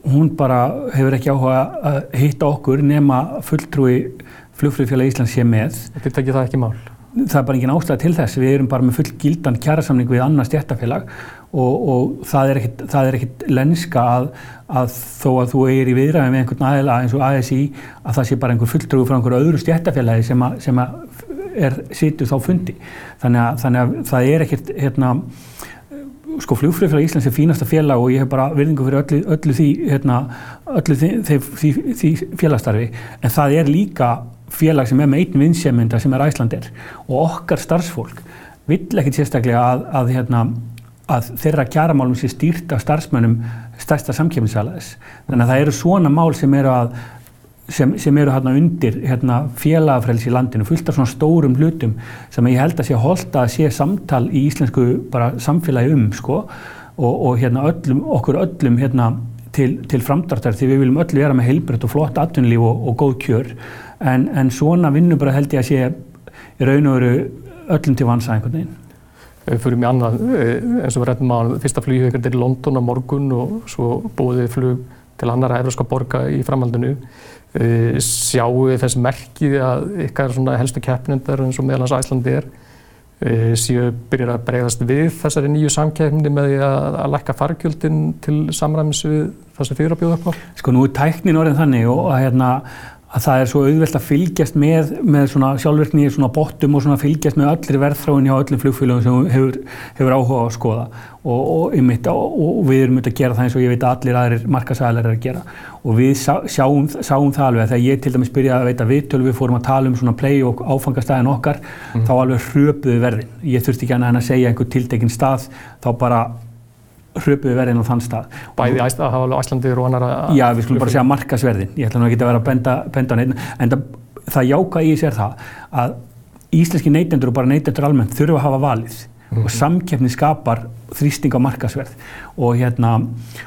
hún 0.04 0.34
bara 0.36 0.90
hefur 0.94 1.14
ekki 1.14 1.30
áhuga 1.30 1.60
að 1.82 2.02
hitta 2.12 2.46
okkur 2.46 2.82
nema 2.82 3.40
fulltrúi 3.42 4.12
flugfröðfélag 4.58 5.06
Íslands 5.12 5.32
sé 5.36 5.44
með. 5.44 5.78
Þetta 5.94 6.10
tekir 6.10 6.36
það 6.36 6.46
ekki 6.48 6.60
mál? 6.60 6.74
Það 7.16 7.38
er 7.40 7.46
bara 7.48 7.56
engin 7.56 7.72
ástæða 7.72 7.98
til 8.02 8.14
þess. 8.16 8.38
Við 8.40 8.54
erum 8.54 8.68
bara 8.68 8.84
með 8.84 8.98
full 8.98 9.12
gildan 9.22 9.56
kjærasamning 9.56 10.10
við 10.10 10.24
annars 10.24 10.50
stjættafélag 10.50 11.06
og, 11.56 11.88
og 11.92 12.26
það 12.28 12.50
er 12.52 12.60
ekkit, 12.60 12.84
það 12.92 13.08
er 13.08 13.18
ekkit 13.18 13.44
lenska 13.56 14.04
að, 14.16 14.28
að 14.80 14.90
þó 14.96 15.30
að 15.32 15.52
þú 15.54 15.62
eigir 15.70 15.90
í 15.92 15.96
viðræðin 15.96 16.34
við 16.34 16.42
einhvern 16.42 16.66
aðeila 16.70 16.98
eins 17.02 17.16
og 17.16 17.24
ASI 17.26 17.60
að 18.02 18.18
það 18.18 18.28
sé 18.28 18.38
bara 18.42 18.56
einhver 18.56 18.72
fulltrúi 18.72 19.08
frá 19.08 19.16
einhverju 19.16 19.40
öðru 19.44 19.62
stjættafélagi 19.62 20.28
sem, 20.28 20.44
að, 20.46 20.58
sem 20.66 20.82
að 20.82 20.98
er 21.56 21.78
sýtu 21.96 22.28
þá 22.28 22.36
fundi. 22.44 22.76
Þannig 23.22 23.42
að, 23.42 23.62
þannig 23.64 23.82
að 23.82 23.96
það 24.10 24.30
er 24.32 24.44
ekkert 24.46 24.72
hérna, 24.76 25.12
sko 26.44 26.56
fljófröðfélag 26.60 27.06
Íslands 27.06 27.28
er 27.28 27.34
fínasta 27.34 27.68
félag 27.68 28.02
og 28.02 28.12
ég 28.12 28.24
hef 28.24 28.30
bara 28.30 28.50
virðingu 28.52 28.86
fyrir 28.86 29.02
öllu, 29.02 29.20
öllu 29.36 29.56
því, 29.56 29.68
hérna, 29.88 30.18
öllu 30.68 30.96
því, 31.00 31.38
því, 31.46 31.70
því 32.00 32.10
félagstarfi 32.40 32.88
en 33.22 33.32
það 33.32 33.54
er 33.60 33.70
líka 33.70 34.10
félag 34.52 34.90
sem 34.90 35.00
er 35.00 35.08
með 35.10 35.22
einn 35.24 35.44
vinsjæmynda 35.46 36.00
sem 36.02 36.12
er 36.14 36.26
Æslandir 36.26 36.68
og 37.06 37.16
okkar 37.22 37.62
starfsfólk 37.62 38.20
vill 38.70 39.00
ekkert 39.00 39.20
sérstaklega 39.20 39.62
að, 39.62 39.86
að 40.00 40.12
hérna, 40.16 40.42
að 41.12 41.28
þeirra 41.38 41.66
kjaramálum 41.70 42.16
sé 42.18 42.30
stýrt 42.32 42.72
af 42.74 42.82
starfsmönnum 42.82 43.36
stærsta 43.78 44.14
samkjöfnisalæðis. 44.16 44.94
Þannig 45.28 45.44
að 45.44 45.52
það 45.52 45.62
eru 45.62 45.74
svona 45.76 46.10
mál 46.10 46.32
sem 46.34 46.54
eru, 46.58 46.72
að, 46.72 46.96
sem, 47.76 47.92
sem 48.02 48.18
eru 48.18 48.32
hérna 48.34 48.54
undir 48.58 48.98
hérna, 49.04 49.36
félagafræls 49.60 50.26
í 50.26 50.32
landinu, 50.34 50.66
fullt 50.66 50.90
af 50.90 50.98
svona 50.98 51.12
stórum 51.12 51.54
hlutum 51.60 51.94
sem 52.34 52.50
ég 52.50 52.58
held 52.62 52.82
að 52.82 52.90
sé 52.90 52.98
holda 52.98 53.44
að 53.44 53.52
sé 53.54 53.70
samtal 53.74 54.24
í 54.32 54.46
íslensku 54.48 54.88
samfélagi 55.42 55.94
um 55.94 56.08
sko. 56.16 56.42
Og, 56.96 57.12
og 57.28 57.38
hérna 57.42 57.66
öllum, 57.68 58.00
okkur 58.16 58.40
öllum 58.40 58.78
hérna 58.80 59.10
til, 59.52 59.82
til 59.86 60.00
framdartar 60.02 60.56
því 60.56 60.70
við 60.70 60.80
viljum 60.80 61.02
öll 61.02 61.18
vera 61.18 61.36
með 61.36 61.50
heilbreytt 61.50 61.84
og 61.84 61.92
flott 61.92 62.18
atvinnlíf 62.18 62.64
og, 62.64 62.88
og 62.88 62.96
góð 63.02 63.14
kjör. 63.26 63.52
En, 64.00 64.26
en 64.32 64.50
svona 64.50 64.90
vinnubræð 64.94 65.38
held 65.38 65.54
ég 65.58 65.62
að 65.62 65.70
sé 65.70 66.66
raun 66.66 66.90
og 66.90 66.98
veru 66.98 67.12
öllum 67.76 68.00
til 68.00 68.08
vansa 68.08 68.32
einhvern 68.32 68.56
veginn 68.56 68.74
fyrir 69.46 69.78
mig 69.78 69.88
annað 69.88 70.18
eh, 70.34 70.52
eins 70.82 70.96
og 70.96 71.04
við 71.04 71.08
rættum 71.10 71.32
á 71.32 71.38
fyrsta 71.62 71.82
ykkur 71.86 72.22
til 72.24 72.38
London 72.40 72.80
á 72.80 72.82
morgun 72.82 73.32
og 73.36 73.56
svo 73.70 74.00
búið 74.18 74.48
flug 74.50 74.84
til 75.16 75.32
annara 75.32 75.60
evropska 75.62 75.86
borga 75.88 76.26
í 76.28 76.42
framhaldinu 76.46 76.94
eh, 77.54 77.96
sjáu 78.02 78.68
þess 78.74 78.98
merkið 78.98 79.58
að 79.62 79.88
ykkar 80.08 80.34
helstu 80.58 80.82
keppnundar 80.84 81.44
eins 81.46 81.60
og 81.60 81.68
meðalans 81.68 81.94
Æslandi 81.94 82.34
er 82.40 82.48
eh, 83.20 83.54
séu 83.54 83.92
byrjar 84.10 84.34
að 84.34 84.44
bregðast 84.50 84.84
við 84.88 85.08
þessari 85.22 85.52
nýju 85.54 85.72
samkeppni 85.76 86.32
með 86.32 86.50
því 86.50 86.60
að, 86.66 87.00
að 87.04 87.14
lækka 87.14 87.38
fargjöldin 87.38 88.02
til 88.26 88.38
samræmis 88.56 89.04
við 89.06 89.24
það 89.56 89.70
sem 89.70 89.78
fyrir 89.78 89.94
að 89.94 90.02
bjóða 90.02 90.18
upp 90.18 90.28
á? 90.28 90.32
Sko 90.58 90.74
nú 90.74 90.84
er 90.84 90.94
tæknin 90.98 91.40
orðin 91.40 91.60
þannig 91.62 91.88
og 91.94 92.10
að 92.10 92.22
hérna 92.26 92.50
að 93.16 93.24
það 93.24 93.42
er 93.42 93.50
svo 93.50 93.62
auðvelt 93.64 93.96
að 93.96 94.06
fylgjast 94.10 94.56
með, 94.60 94.90
með 95.06 95.28
svona 95.32 95.50
sjálfvirkni 95.60 96.04
í 96.04 96.12
svona 96.12 96.28
bóttum 96.36 96.76
og 96.76 96.82
svona 96.84 96.98
fylgjast 97.00 97.38
með 97.40 97.52
öllir 97.54 97.78
verðþráin 97.80 98.28
hjá 98.28 98.34
öllum 98.36 98.60
flugfélagum 98.60 99.04
sem 99.06 99.28
hefur, 99.32 99.58
hefur 99.96 100.16
áhuga 100.16 100.40
á 100.40 100.44
að 100.44 100.56
skoða 100.58 100.84
og, 101.26 101.40
og, 101.54 101.76
mitt, 101.86 102.10
og, 102.12 102.36
og 102.44 102.60
við 102.68 102.82
erum 102.84 102.98
myndið 102.98 103.14
að 103.14 103.20
gera 103.22 103.38
það 103.38 103.46
eins 103.46 103.56
og 103.56 103.64
ég 103.64 103.72
veit 103.72 103.86
að 103.86 103.94
allir 103.94 104.18
aðrir 104.20 104.46
markasælar 104.56 105.08
er 105.08 105.16
að 105.16 105.22
gera 105.24 105.44
og 105.82 105.96
við 105.96 106.12
sá, 106.20 106.34
sjáum, 106.52 106.90
sáum 107.00 107.32
það 107.34 107.48
alveg 107.48 107.64
að 107.64 107.72
þegar 107.72 107.84
ég 107.86 108.02
til 108.04 108.12
dæmis 108.16 108.32
byrjaði 108.36 108.58
að 108.60 108.70
veita 108.70 108.88
viðtölu 108.92 109.28
við 109.30 109.38
fórum 109.40 109.58
að 109.58 109.68
tala 109.70 109.90
um 109.90 109.96
svona 109.98 110.16
play 110.20 110.42
og 110.46 110.60
áfangastæðin 110.66 111.32
okkar 111.32 111.62
mm. 111.62 112.04
þá 112.06 112.12
alveg 112.16 112.50
hröpuðu 112.50 112.98
verðin. 113.02 113.32
Ég 113.46 113.64
þurfti 113.64 113.88
ekki 113.88 113.98
að 113.98 114.20
segja 114.26 114.52
einhver 114.52 114.70
tiltekinn 114.76 115.12
stað 115.12 115.48
þá 115.84 115.90
bara 115.98 116.20
hröpuðu 117.24 117.56
verðin 117.56 117.82
á 117.82 117.88
þann 117.88 118.02
stað. 118.04 118.36
Bæði 118.58 118.82
að 118.82 119.00
hafa 119.04 119.22
alveg 119.24 119.44
Æslandir 119.44 119.80
og 119.80 119.88
annar 119.88 120.06
að... 120.06 120.36
Já, 120.38 120.46
við 120.54 120.66
skulum 120.66 120.82
bara 120.82 120.94
segja 120.94 121.06
markasverðin. 121.06 121.72
Ég 121.76 121.88
ætla 121.88 122.02
nú 122.02 122.08
ekki 122.10 122.20
að 122.20 122.30
vera 122.30 122.42
að 122.42 122.48
benda, 122.50 122.76
benda 122.94 123.14
á 123.14 123.16
neitt, 123.20 123.44
en 123.58 123.74
það, 123.74 123.84
það 124.36 124.48
jáka 124.52 124.84
í 124.84 124.94
sér 125.00 125.16
það 125.16 125.44
að 125.82 125.98
íslenski 126.56 126.92
neytendur 126.94 127.32
og 127.32 127.36
bara 127.36 127.50
neytendur 127.50 127.86
almennt 127.88 128.16
þurfa 128.16 128.40
að 128.40 128.46
hafa 128.46 128.62
valið 128.62 128.96
mm 128.96 129.38
-hmm. 129.38 129.44
og 129.44 129.50
samkeppni 129.50 130.08
skapar 130.08 130.66
þrýsting 130.94 131.34
á 131.34 131.40
markasverð 131.42 131.92
og, 132.36 132.56
hérna, 132.56 132.92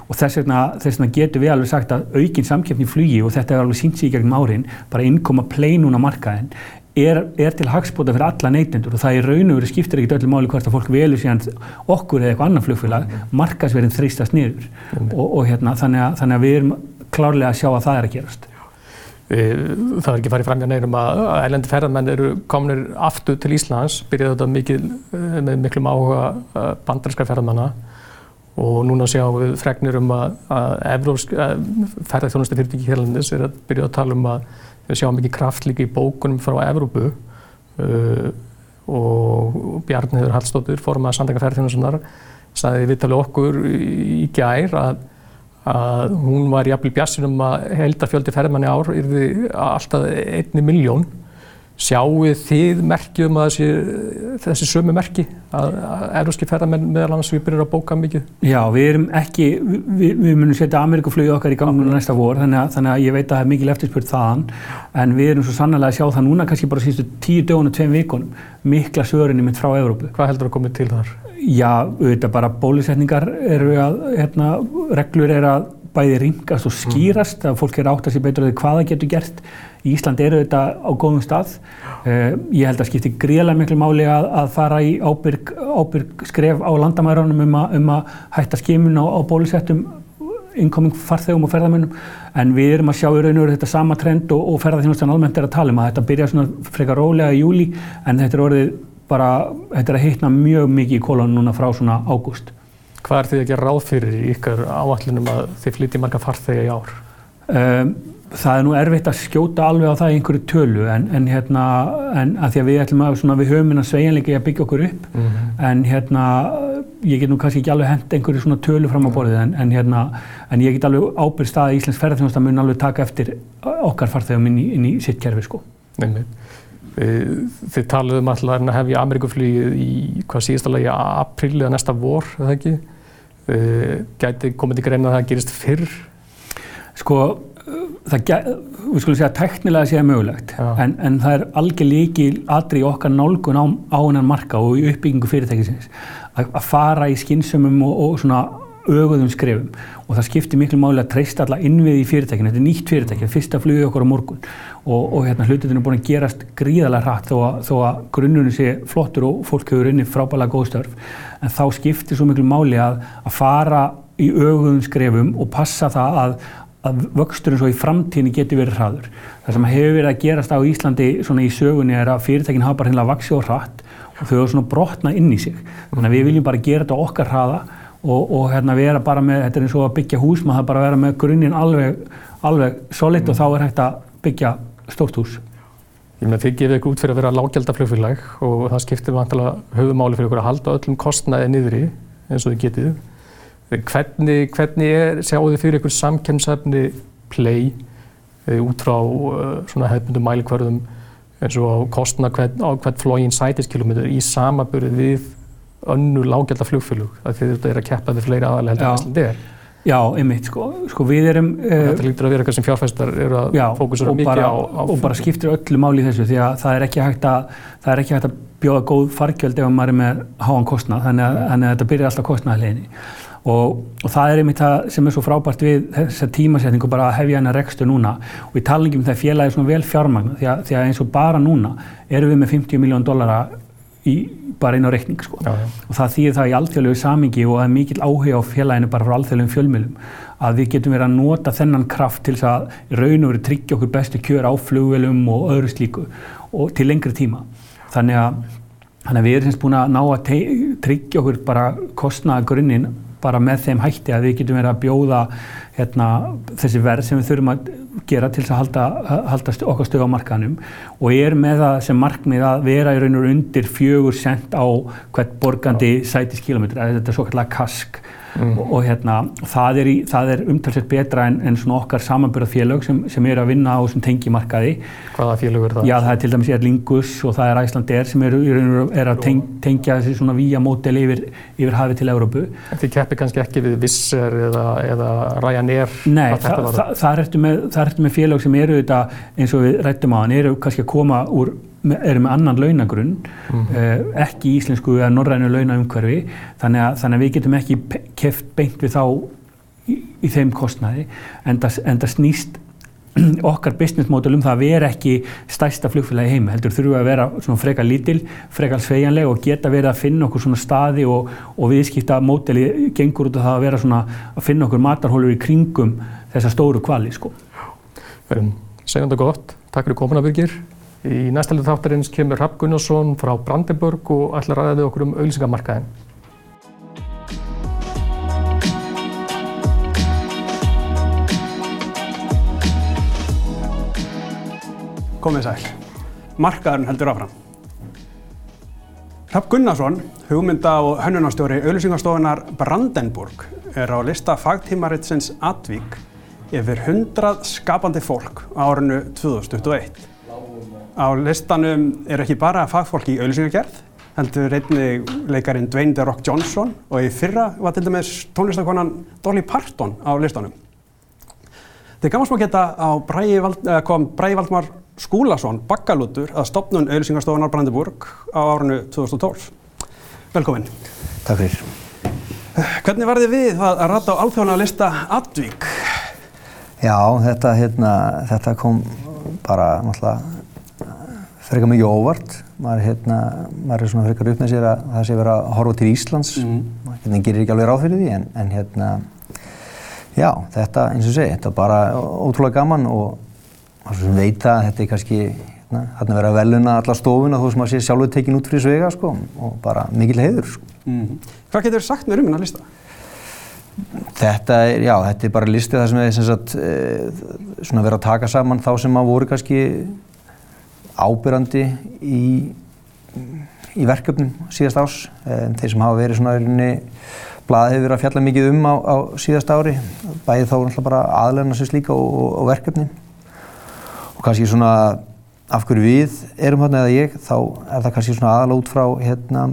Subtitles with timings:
[0.08, 3.56] og þess, vegna, þess vegna getur við alveg sagt að aukinn samkeppni flugi og þetta
[3.56, 6.50] er alveg sínt sig í gegnum árin, bara innkoma pleinuna markaðin
[6.98, 10.20] er, er til hagspóta fyrir alla neytendur og það í raun og veru skiptir ekkert
[10.20, 11.42] öllu máli hvert að fólk velur síðan
[11.86, 13.34] okkur eða eitthvað annan flugfélag mm.
[13.42, 15.12] markasverðin þrýstast niður mm.
[15.14, 16.74] og, og hérna, þannig, að, þannig að við erum
[17.16, 18.50] klárlega að sjá að það er að gerast.
[19.30, 24.00] Það er ekki farið fram hjá neinum að ælendi ferðarmenn eru kominir aftur til Íslands,
[24.10, 24.80] byrjaði þetta mikil,
[25.14, 27.68] eh, með miklum áhuga eh, bandarinskar ferðarmanna
[28.60, 30.98] og núna sjáum við fregnir um að, að
[32.10, 34.50] ferðarþjónustu fyrirtæki hérlandis er að byrja að tala um að
[34.90, 37.12] Við sjáum ekki kraft líka í bókunum frá Evrópu.
[37.80, 38.32] Uh,
[38.90, 42.00] og Bjarniður Hallstóttur, formað Sandaka ferðarþjónusinnar,
[42.58, 45.04] sagði viðtalið okkur í gær að,
[45.70, 51.06] að hún var jafnvel bjassin um að heldafjöldi ferðmanni ár yrði alltaf einni miljón
[51.80, 53.68] Sjáu þið merki um að þessi,
[54.44, 55.24] þessi sömu merki
[55.56, 58.26] að, að eruski ferðarmenn meðal annars við byrjum að bóka mikið?
[58.44, 62.60] Já, við erum ekki, við, við munum setja Amerikaflögi okkar í gangunum næsta vor þannig
[62.60, 64.44] að, þannig að ég veit að það er mikil eftirspurt þaðan
[65.06, 67.80] en við erum svo sannlega að sjá það núna kannski bara síðustu tíu dögun og
[67.80, 70.12] tveim vikunum mikla svörinni mitt frá Európu.
[70.20, 71.16] Hvað heldur að komið til þar?
[71.40, 74.50] Já, auðvitað bara bólusetningar eru að, hérna,
[75.00, 77.52] reglur eru að bæði ringast og skýrast mm.
[77.52, 79.42] að fólk er átt að sé betur að hvaða getur gert
[79.84, 84.08] í Ísland eru þetta á góðum stað uh, ég held að skipti gríðarlega miklu máli
[84.10, 89.06] að, að fara í ábyrg, ábyrg skref á landamærunum um, um að hætta skimun á,
[89.08, 89.86] á bólusettum
[90.60, 91.96] innkoming farþegum og ferðamönnum
[92.42, 95.14] en við erum að sjá í raun og veru þetta sama trend og, og ferðarþjónustan
[95.14, 97.70] almennt er að tala um að þetta byrja svona frekar rólega í júli
[98.06, 98.72] en þetta er orðið
[99.10, 99.30] bara,
[99.74, 102.52] þetta er að hitna mjög mikið í kólunum núna frá svona ágúst.
[103.04, 106.72] Hvað er því að gera ráð fyrir ykkar áallunum að þið flytji marga farþegi í
[106.74, 106.96] ár?
[107.50, 107.94] Um,
[108.30, 111.64] það er nú erfitt að skjóta alveg á það í einhverju tölu en, en hérna
[112.22, 114.84] en að því að við ætlum að svona, við höfum hérna sveigjanleiki að byggja okkur
[114.86, 115.48] upp mm -hmm.
[115.70, 116.26] en hérna
[117.04, 119.72] ég get nú kannski ekki alveg hend einhverju svona tölu fram á borðið en, en
[119.72, 120.04] hérna
[120.52, 124.58] en ég get alveg ábyrgst að Íslands ferðarþjónusta mun alveg taka eftir okkar farþegum inn
[124.58, 125.62] í, inn í sitt kerfi sko.
[125.98, 126.26] Nefnir.
[126.96, 129.92] Þið taluðum alltaf að hefja Amerikaflugið í
[130.30, 132.74] hvað síðast alveg í april eða næsta vor, eða ekki?
[134.22, 135.94] Gæti komið til greina að það gerist fyrr?
[137.00, 137.20] Sko
[138.10, 138.32] það,
[138.94, 143.60] við skulum segja teknilega sé mögulegt en, en það er algjör líki aðri okkar nálgun
[143.60, 145.90] á, hennan marka og í uppbyggingu fyrirtækisins
[146.34, 148.42] að, að fara í skynsumum og, og svona
[148.90, 149.70] auðvöðum skrefum
[150.06, 153.26] og það skiptir miklu máli að treysta alla innvið í fyrirtækinu, þetta er nýtt fyrirtæki,
[153.26, 154.40] það fyrsta flugið okkur á morgun.
[154.86, 158.56] Og, og hérna hlututinu er búin að gerast gríðarlega hratt þó að, þó að grunnunum
[158.56, 163.04] sé flottur og fólk hefur inni frábæðilega góðstörf en þá skiptir svo miklu máli að,
[163.24, 163.84] að fara
[164.20, 166.36] í auðvöðum skrefum og passa það að,
[166.90, 169.10] að vöxturinn svo í framtíðinni getur verið hraður.
[169.46, 172.82] Það sem hefur verið að gerast á Íslandi svona í sögunni er að fyrirtækinn hafa
[172.82, 173.84] bara hinnlega vaksið og hratt
[174.20, 175.56] og þau eru svona brotna inn í sig.
[175.94, 177.60] Þannig að við viljum bara gera þetta okkar hraða
[178.04, 180.70] og, og hérna vera bara með, þetta er eins og að byggja hús, maður þarf
[180.70, 182.02] bara að vera með grunninn alveg,
[182.48, 183.32] alveg solid mm.
[183.34, 184.54] og þá er hægt að byggja
[184.94, 185.40] stórt hús.
[186.20, 190.18] Ég meina þið gefið ykkur út fyrir að vera lágjaldaflugfélag og það skiptir vantilega höfumáli
[190.20, 191.84] fyrir ykkur að halda öllum kostnaði niðri
[192.28, 192.90] eins og þið getið.
[193.70, 196.84] Hvernig, hvernig er, sjáu þið fyrir ykkur samkemsefni
[197.32, 197.70] play
[198.50, 200.80] eh, út frá uh, svona hefðbundum mælikvarðum
[201.40, 205.28] eins og kostna hvern, á hvern flógin sætiskilometr í samaburð við
[205.88, 209.40] önnu lágjaldar flugfélug að þið eru að keppa við fleiri aðalega heldur en Íslandi er.
[209.88, 211.54] Já, einmitt, sko, sko við erum...
[211.64, 214.82] Uh, þetta líktur að vera eitthvað sem fjárfæstar eru að fókusera mikið bara, á, á...
[214.84, 217.56] Og bara skiptir öllu máli í þessu því að það er ekki hægt að,
[217.86, 221.26] það er ekki hægt að bjóða góð fargjöld ef maður er með háan kostnað, þannig
[221.30, 222.92] að, þannig að þetta byrjar alltaf kostnaðarleginni.
[223.48, 227.22] Og, og það er einmitt það sem er svo frábært við þessa tímasetningu bara að
[227.22, 228.18] hefja hennar rekstur núna
[228.50, 231.12] og við talum ekki um það félagi svona vel fjármagn því, því að eins og
[231.14, 231.72] bara núna
[232.12, 233.40] erum við með 50 miljón dollara
[234.04, 234.18] í,
[234.60, 235.66] bara inn á reikning sko já, já.
[235.88, 239.08] og það þýðir það í alþjóðlegu samingi og það er mikil áhuga á félaginu bara
[239.08, 239.98] frá alþjóðlegum fjölmjölum
[240.40, 243.94] að við getum verið að nota þennan kraft til að raun og verið tryggja okkur
[243.96, 246.06] bestu kjör á flugvelum og öðru slíku
[246.52, 247.44] og til lengri tíma
[247.94, 248.40] þannig að,
[249.08, 250.34] þannig að við erum semst búin að ná að
[250.86, 251.68] tryggja okkur bara
[252.00, 252.90] kostnaða grunninn
[253.24, 255.22] bara með þeim hætti að við getum verið að bjóða
[255.78, 256.08] hérna,
[256.60, 257.72] þessi verð sem við þurfum að
[258.10, 258.86] gera til þess að halda,
[259.34, 260.56] halda okkar stöð á markanum
[261.00, 264.56] og ég er með það sem markmið að vera í raun og undir fjögur sent
[264.56, 264.66] á
[265.16, 268.02] hvert borgandi sætiskilometra, þetta er svo kallega kask
[268.36, 268.54] mm.
[268.58, 269.18] og, og hérna,
[269.50, 269.90] það er,
[270.36, 274.04] er umtalsett betra en, en svona okkar samanbyrðafélög sem, sem eru að vinna á þessum
[274.06, 274.74] tengimarkaði.
[275.16, 275.90] Hvaða félög er það?
[275.90, 278.42] Já, það er til dæmis Erlingus og það er Æslandir sem eru
[278.90, 281.24] er að teng, tengja þessi svona víja mótel yfir,
[281.58, 282.46] yfir hafið til Európu.
[282.84, 285.10] Þið keppir kannski ekki við Visser eða, eða
[285.44, 285.98] Ryanair?
[286.10, 287.64] Nei, þa þa það ertu með,
[288.06, 289.02] með félög sem eru þetta
[289.38, 293.12] eins og við rættum á hann, eru kannski að koma úr eru með annan launagrunn
[293.18, 294.16] mm -hmm.
[294.26, 296.26] ekki íslensku eða norrænu launaumhverfi
[296.62, 297.78] þannig að, þannig að við getum ekki
[298.16, 299.04] keft beint við þá
[299.88, 301.08] í, í þeim kostnaði
[301.46, 302.60] en það, en það snýst
[303.52, 305.14] okkar business model um það að vera ekki
[305.48, 308.18] stærsta flugfélagi heim, heldur þurfum við að vera svona frekar lítil,
[308.54, 313.32] frekar sveigjanleg og geta verið að finna okkur svona staði og, og viðskipta móteli gengur
[313.32, 314.02] út af það að vera svona
[314.36, 315.96] að finna okkur matarhólur í kringum
[316.34, 317.32] þessa stóru kvali sko.
[318.30, 320.54] Segjum þetta gott, takk fyrir komuna Birgir
[321.08, 325.14] Í næstalegu þáttarins kemur Rapp Gunnarsson frá Brandenburg og ætlar að ræða við okkur um
[325.16, 325.86] auðlýsingamarkaðin.
[335.24, 335.64] Komið sæl.
[336.36, 337.34] Markaðurinn heldur áfram.
[339.32, 345.96] Rapp Gunnarsson, hugmynda og hönnunarstjóri auðlýsingarstofunar Brandenburg, er á lista fagtímaritsins Atvík
[346.52, 350.09] yfir 100 skapandi fólk á árinu 2021.
[351.00, 353.78] Á listanum er ekki bara fagfólk í auðlýsingagerð,
[354.18, 358.90] heldur einnig leikarin Dwayne The Rock Johnson og í fyrra var til dæmis tónlistakonan
[359.24, 360.52] Dolly Parton á listanum.
[362.02, 362.64] Þegar gaman smá geta
[363.46, 364.68] Vald, kom Bræi Valdmar
[365.00, 369.48] Skúlason, bakkalútur að stopnun auðlýsingarstofunar Brandenburg á árinu 2012.
[370.36, 370.68] Velkomin.
[371.24, 371.64] Takk fyrir.
[372.84, 375.70] Hvernig var þið við að, rata á alþjóðana lista Advík?
[376.84, 377.94] Já, þetta, hérna,
[378.34, 378.84] þetta kom
[379.48, 380.39] bara náttúrulega
[381.50, 382.36] frekar mikið óvart.
[382.62, 383.20] Maður, hérna,
[383.66, 386.34] maður er svona frekar upp með sér að það sé verið að horfa til Íslands.
[386.44, 386.60] Mm.
[387.04, 388.90] Hérna gerir ekki alveg ráð fyrir því en, en hérna,
[390.18, 393.06] já, þetta eins og segi, þetta er bara ótrúlega gaman og
[393.86, 397.48] maður sem veit að þetta er kannski, hérna, hérna verið að veluna alla stofuna þó
[397.48, 400.76] sem maður sé sjálfur tekin út fyrir svega sko og bara mikil heiður sko.
[400.86, 401.16] Mm.
[401.50, 402.68] Hvað getur þið sagt um hennar lista?
[404.20, 407.96] Þetta er, já, þetta er bara listið það sem er sem sagt, e, svona verið
[407.96, 409.62] að taka saman þá sem að voru kannski
[411.00, 411.64] ábyrrandi
[412.04, 412.22] í,
[413.80, 415.00] í verkefnum síðast ás.
[415.26, 416.70] Þeir sem hafa verið svona eiginni,
[417.50, 419.76] blaðið hefur verið að fjalla mikið um á, á síðast ári.
[420.28, 422.88] Bæðið þá náttúrulega bara aðlefna sér slíka og, og, og verkefni.
[424.18, 424.72] Og kannski svona
[425.50, 428.84] af hverju við erum hérna eða ég, þá er það kannski svona aðal út frá
[429.02, 429.48] hérna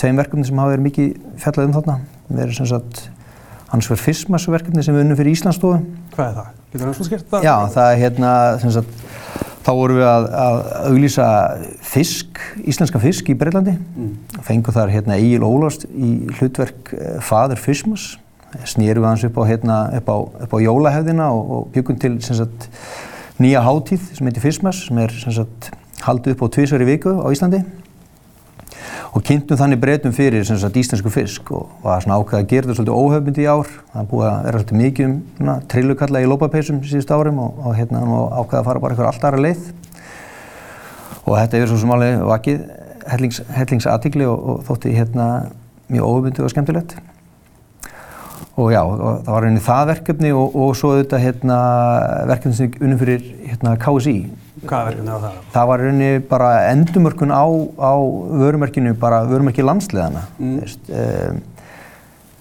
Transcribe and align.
tveim 0.00 0.20
verkefni 0.20 0.46
sem 0.48 0.60
hafa 0.60 0.74
verið 0.74 0.86
mikið 0.86 1.10
fjallað 1.42 1.66
um 1.66 1.74
þarna. 1.76 1.96
Við 2.30 2.44
erum 2.46 2.56
sem 2.56 2.68
sagt 2.70 3.02
hans 3.70 3.86
verður 3.90 4.02
FISMAS-verkefni 4.06 4.84
sem 4.84 4.96
við 4.96 5.04
unnum 5.04 5.18
fyrir 5.18 5.36
Íslandsstofu. 5.36 5.80
Hvað 6.14 6.26
er 6.30 6.36
það? 6.38 6.48
Getur 6.70 6.86
það 6.86 6.96
svona 6.96 7.08
skert 7.10 7.28
það? 7.30 7.46
Já, 7.46 7.54
það 7.74 7.90
er 7.90 8.00
hérna, 8.00 8.32
sem 8.62 8.72
sagt, 8.74 9.04
þá 9.64 9.70
vorum 9.76 10.00
við 10.00 10.08
að, 10.08 10.26
að 10.40 10.58
auglýsa 10.90 11.26
fisk, 11.84 12.40
íslenska 12.64 13.00
fisk 13.02 13.28
í 13.32 13.36
Breitlandi. 13.38 13.76
Mm. 13.76 14.14
Fengu 14.46 14.74
þar 14.74 14.92
hérna 14.94 15.18
Egil 15.20 15.44
Ólast 15.46 15.86
í 15.90 16.12
hlutverk 16.38 16.94
faður 17.26 17.60
FISMAS. 17.60 18.08
Snýrum 18.66 19.04
við 19.04 19.10
hans 19.12 19.26
upp 19.28 19.36
á, 19.38 19.42
hérna, 19.46 19.76
upp 20.00 20.08
á, 20.10 20.16
upp 20.46 20.54
á 20.56 20.58
jólahefðina 20.58 21.28
og, 21.30 21.52
og 21.54 21.68
byggum 21.74 22.00
til 22.02 22.16
sagt, 22.24 22.66
nýja 23.38 23.62
hátíð 23.62 24.08
sem 24.16 24.26
heitir 24.26 24.42
FISMAS 24.42 24.86
sem 24.88 24.98
er 25.04 25.14
sagt, 25.22 25.70
haldið 26.02 26.34
upp 26.34 26.48
á 26.50 26.52
tvísverju 26.56 26.88
viku 26.88 27.14
á 27.22 27.28
Íslandi 27.30 27.62
og 29.10 29.24
kynntum 29.26 29.58
þannig 29.58 29.80
breytum 29.82 30.12
fyrir 30.14 30.44
sem 30.46 30.58
sagt 30.60 30.76
íslensku 30.78 31.10
fisk 31.10 31.50
og 31.54 31.70
var 31.82 32.02
svona 32.04 32.20
ákveð 32.20 32.38
að 32.38 32.48
gera 32.52 32.68
þetta 32.68 32.76
svolítið 32.78 32.98
óhefbundi 33.00 33.42
í 33.42 33.48
ár. 33.50 33.70
Það 33.90 34.02
er 34.02 34.08
búið 34.12 34.26
að 34.28 34.44
vera 34.44 34.60
svolítið 34.60 34.80
mikið 34.80 35.08
um 35.10 35.50
trillukalla 35.72 36.22
í 36.22 36.28
lópapeisum 36.30 36.82
síðust 36.86 37.10
árum 37.10 37.40
og, 37.42 37.58
og 37.64 37.74
hérna 37.78 38.02
ákveð 38.06 38.58
að 38.60 38.68
fara 38.68 38.82
bara 38.84 38.94
eitthvað 38.94 39.10
allt 39.10 39.26
aðra 39.26 39.44
leið. 39.46 39.64
Og 41.24 41.32
þetta 41.34 41.58
hefur 41.58 41.72
svo 41.72 41.80
sem 41.82 41.94
alveg 41.96 42.22
vakið 42.30 42.60
hellings, 43.10 43.40
hellingsatikli 43.56 44.28
og, 44.30 44.44
og 44.52 44.62
þótti 44.68 44.94
hérna 44.94 45.30
mjög 45.90 46.12
óhefbundi 46.12 46.46
og 46.46 46.54
skemmtilegt. 46.54 46.94
Og 48.60 48.70
já, 48.74 48.80
og 48.84 49.24
það 49.24 49.32
var 49.34 49.48
einnig 49.48 49.64
það 49.64 49.90
verkefni 49.90 50.30
og, 50.36 50.56
svo 50.76 50.94
auðvitað 50.94 51.22
hérna 51.24 51.58
verkefni 52.30 52.58
sem 52.58 52.78
unnum 52.78 53.00
fyrir 53.00 53.26
hérna 53.48 53.74
KSI 53.80 54.16
Hvað 54.60 54.90
verkefni 54.90 55.14
var 55.14 55.22
það? 55.24 55.38
Það 55.54 55.70
var 55.70 55.82
rauninni 55.84 56.10
bara 56.30 56.50
endumörkun 56.68 57.32
á, 57.32 57.44
á 57.80 57.92
vörumerkinu, 58.42 58.92
bara 59.00 59.22
vörumerki 59.28 59.64
landsliðana. 59.64 60.26
Mm. 60.38 60.58
Um, 60.60 61.40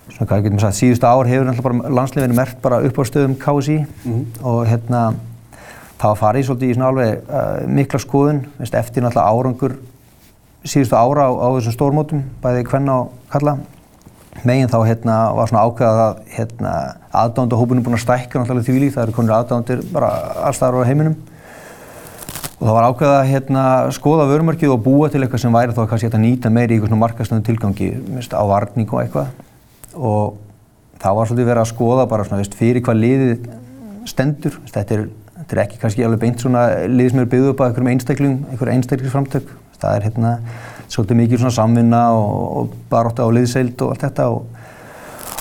svona 0.09 0.27
hvað 0.27 0.43
getum 0.43 0.59
við 0.59 0.65
sagt, 0.65 0.79
síðustu 0.81 1.07
ár 1.07 1.29
hefur 1.29 1.79
landsliðinu 1.95 2.35
mert 2.35 2.59
bara 2.63 2.81
upp 2.83 2.99
á 2.99 3.03
stöðum 3.07 3.37
KSI 3.39 3.77
mm. 3.85 4.21
og 4.43 4.65
hérna 4.67 5.03
það 5.99 6.11
var 6.11 6.19
farið 6.19 6.47
svolítið 6.47 6.71
í 6.71 6.75
svona 6.75 6.91
alveg 6.91 7.31
uh, 7.31 7.55
mikla 7.79 8.03
skoðun, 8.03 8.43
veist, 8.59 8.75
eftir 8.75 9.05
náttúrulega 9.05 9.39
árangur 9.39 9.77
síðustu 10.67 10.99
ára 10.99 11.27
á, 11.27 11.31
á 11.31 11.47
þessum 11.55 11.75
stórmótum, 11.75 12.23
bæði 12.43 12.65
hvenna 12.67 13.01
og 13.03 13.13
kalla. 13.31 13.57
Megin 14.47 14.71
þá 14.71 14.77
hérna 14.87 15.15
var 15.35 15.49
svona 15.51 15.65
ákveðað 15.67 16.01
að 16.03 16.19
hérna 16.35 16.73
aðdándahópunum 17.21 17.83
búin 17.83 17.97
að 17.97 18.05
stækka 18.05 18.39
náttúrulega 18.39 18.67
því 18.67 18.75
líkt, 18.83 18.95
það 18.95 19.05
eru 19.05 19.15
konur 19.17 19.35
aðdándir 19.35 19.81
bara 19.91 20.11
allstaðar 20.47 20.83
á 20.83 20.89
heiminum. 20.89 21.17
Og 22.59 22.67
það 22.67 22.75
var 22.75 22.85
ákveðað 22.89 23.17
að 23.21 23.29
hérna, 23.29 23.63
skoða 23.95 24.25
vörumarkið 24.27 24.71
og 24.73 24.81
búa 24.83 25.07
til 25.07 25.21
eitthvað 25.23 25.45
sem 25.45 25.53
væri 25.55 25.75
þá 25.77 25.85
kannski 25.87 26.09
að 26.09 26.23
nýta 26.25 26.49
meiri 26.51 26.75
í 26.75 26.75
eitthvað 26.75 26.91
svona 26.91 27.03
markastöðum 27.05 27.43
tilgangi 27.47 27.85
mist, 28.11 28.33
á 28.35 28.43
varning 28.43 28.89
og 28.91 28.99
eitthvað. 28.99 29.29
Og 29.95 30.33
það 30.99 31.15
var 31.15 31.29
svolítið 31.29 31.47
verið 31.47 31.63
að 31.63 31.69
skoða 31.69 32.05
bara 32.11 32.25
svona, 32.27 32.41
veist, 32.41 32.57
fyrir 32.59 32.83
hvað 32.83 32.99
liðið 32.99 33.45
stendur. 34.11 34.57
Þetta 34.73 34.97
er, 34.97 35.05
þetta 35.37 35.55
er 35.55 35.61
ekki 35.63 35.79
kannski 35.79 36.03
alveg 36.03 36.19
beint 36.25 36.43
svona 36.43 36.63
lið 36.91 37.13
sem 37.13 37.21
er 37.23 37.29
byggðuð 37.31 37.53
upp 37.53 37.63
á 37.63 37.65
einhverjum 37.69 37.91
einstakling, 37.93 38.33
einhverjum 38.51 38.75
einstaklingsframtök. 38.75 39.53
Það 39.79 39.95
er 39.95 40.07
hérna 40.09 40.33
svolítið 40.91 41.19
mikið 41.21 41.41
svona 41.45 41.55
samvinna 41.55 42.01
og, 42.17 42.41
og 42.59 42.73
baróta 42.91 43.23
á 43.23 43.31
liðseild 43.31 43.85
og 43.85 43.93
allt 43.93 44.03
þetta. 44.03 44.25
Og, 44.33 44.65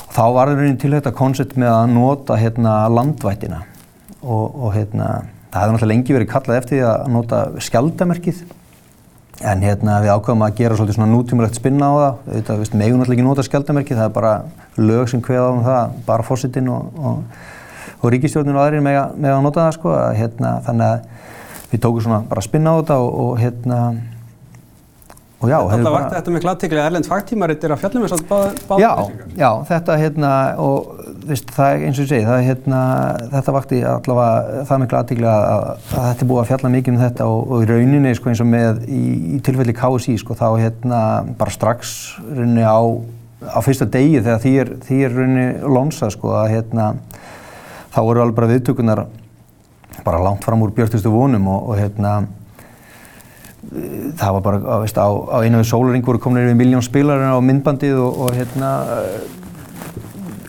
og 0.05 0.15
þá 0.15 0.23
var 0.37 0.53
það 0.53 0.61
raunin 0.61 0.79
til 0.79 0.93
þetta 0.95 1.13
koncept 1.19 1.59
með 1.59 1.73
að 1.73 1.91
nota 1.97 2.39
hérna 2.39 2.77
landvættina 2.95 3.59
og, 4.23 4.45
og 4.47 4.71
hérna 4.77 5.09
Það 5.49 5.61
hefði 5.63 5.73
náttúrulega 5.73 5.93
lengi 5.93 6.15
verið 6.15 6.29
kallað 6.29 6.59
eftir 6.59 6.75
því 6.77 6.81
að 6.85 7.05
nota 7.13 7.37
skjaldamerkið 7.65 8.41
en 9.49 9.63
hérna 9.63 9.95
við 10.03 10.11
ákvæmum 10.13 10.45
að 10.45 10.57
gera 10.59 10.75
svolítið 10.77 10.97
svona 10.97 11.13
nútímulegt 11.13 11.57
spinna 11.57 11.87
á 11.89 11.93
það. 11.95 12.19
Við 12.27 12.51
veistum, 12.59 12.83
eigum 12.83 12.99
náttúrulega 12.99 13.15
ekki 13.17 13.27
nota 13.29 13.45
skjaldamerkið, 13.47 14.01
það 14.01 14.09
er 14.09 14.13
bara 14.17 14.33
lög 14.77 15.09
sem 15.09 15.23
hveða 15.23 15.47
á 15.47 15.51
um 15.55 15.63
það, 15.65 15.95
bara 16.09 16.27
fósitinn 16.27 16.69
og, 16.73 16.99
og, 16.99 17.39
og 18.01 18.13
ríkistjórnir 18.13 18.59
og 18.59 18.65
aðrir 18.65 18.83
með, 18.85 18.99
með 19.15 19.37
að 19.37 19.43
nota 19.47 19.63
það 19.63 19.75
sko. 19.79 19.95
Að, 19.95 20.11
hérna, 20.19 20.53
þannig 20.67 20.89
að 20.89 21.71
við 21.71 21.83
tókum 21.85 22.05
svona 22.05 22.21
bara 22.29 22.45
spinna 22.45 22.75
á 22.75 22.79
þetta 22.81 22.99
og, 22.99 23.11
og 23.23 23.39
hérna 23.39 23.79
já, 25.47 25.57
þetta 25.71 25.91
vakti 25.93 26.15
þetta 26.17 26.31
með 26.33 26.41
glattiklega 26.43 26.87
erlend 26.89 27.07
fagtímaritt 27.07 27.63
er 27.63 27.73
að 27.73 27.83
fjallum 27.83 28.05
þess 28.05 28.15
að 28.17 28.23
báða 28.27 28.49
báða 28.67 28.79
já, 28.83 28.91
já, 29.39 29.49
þetta 29.69 29.95
hérna 30.01 30.31
og 30.59 30.89
veist, 31.29 31.53
það 31.55 31.69
er 31.71 31.85
eins 31.87 31.99
og 31.99 32.03
ég 32.03 32.09
segi, 32.11 32.25
það 32.27 32.41
hérna 32.47 32.81
þetta 33.35 33.55
vakti 33.55 33.79
allavega 33.87 34.65
það 34.67 34.81
með 34.81 34.89
glattiklega 34.93 35.35
að, 35.53 35.63
að 35.69 36.09
þetta 36.09 36.25
er 36.25 36.29
búið 36.31 36.41
að 36.41 36.49
fjalla 36.49 36.71
mikið 36.73 36.93
um 36.93 37.03
þetta 37.03 37.29
og, 37.31 37.39
og 37.45 37.63
í 37.63 37.69
rauninni 37.69 38.11
sko 38.17 38.33
eins 38.33 38.43
og 38.43 38.49
með 38.51 38.81
í, 38.89 39.03
í 39.37 39.39
tilfelli 39.47 39.75
KSI 39.77 40.17
sko 40.19 40.35
þá 40.39 40.47
hérna 40.59 41.03
bara 41.39 41.55
strax 41.55 41.93
rauninni 42.25 42.65
á, 42.67 42.79
á 43.47 43.59
fyrsta 43.63 43.87
degi 43.87 44.19
þegar 44.19 44.43
því 44.43 44.53
er, 44.65 44.73
því 44.89 44.99
er 45.05 45.15
rauninni 45.15 45.71
lonsa 45.77 46.11
sko 46.11 46.35
að 46.41 46.57
hérna 46.57 46.89
þá 47.93 48.01
voru 48.03 48.25
alveg 48.25 48.41
bara 48.41 48.51
viðtökunar 48.51 49.05
bara 50.03 50.21
langt 50.23 50.43
fram 50.43 50.61
úr 50.63 50.75
björnustu 50.75 51.11
vonum 51.11 51.47
og, 51.51 51.71
og 51.71 51.79
hérna 51.79 52.17
það 54.19 54.37
var 54.37 54.43
bara, 54.45 54.77
veist, 54.83 54.97
á, 54.97 55.07
á 55.07 55.37
einu 55.43 55.59
við 55.59 55.67
sólaring 55.69 56.05
voru 56.05 56.21
komin 56.21 56.47
yfir 56.47 56.57
miljón 56.57 56.85
spilar 56.85 57.21
á 57.21 57.37
myndbandið 57.43 57.99
og, 57.99 58.23
og 58.25 58.37
hérna 58.37 58.71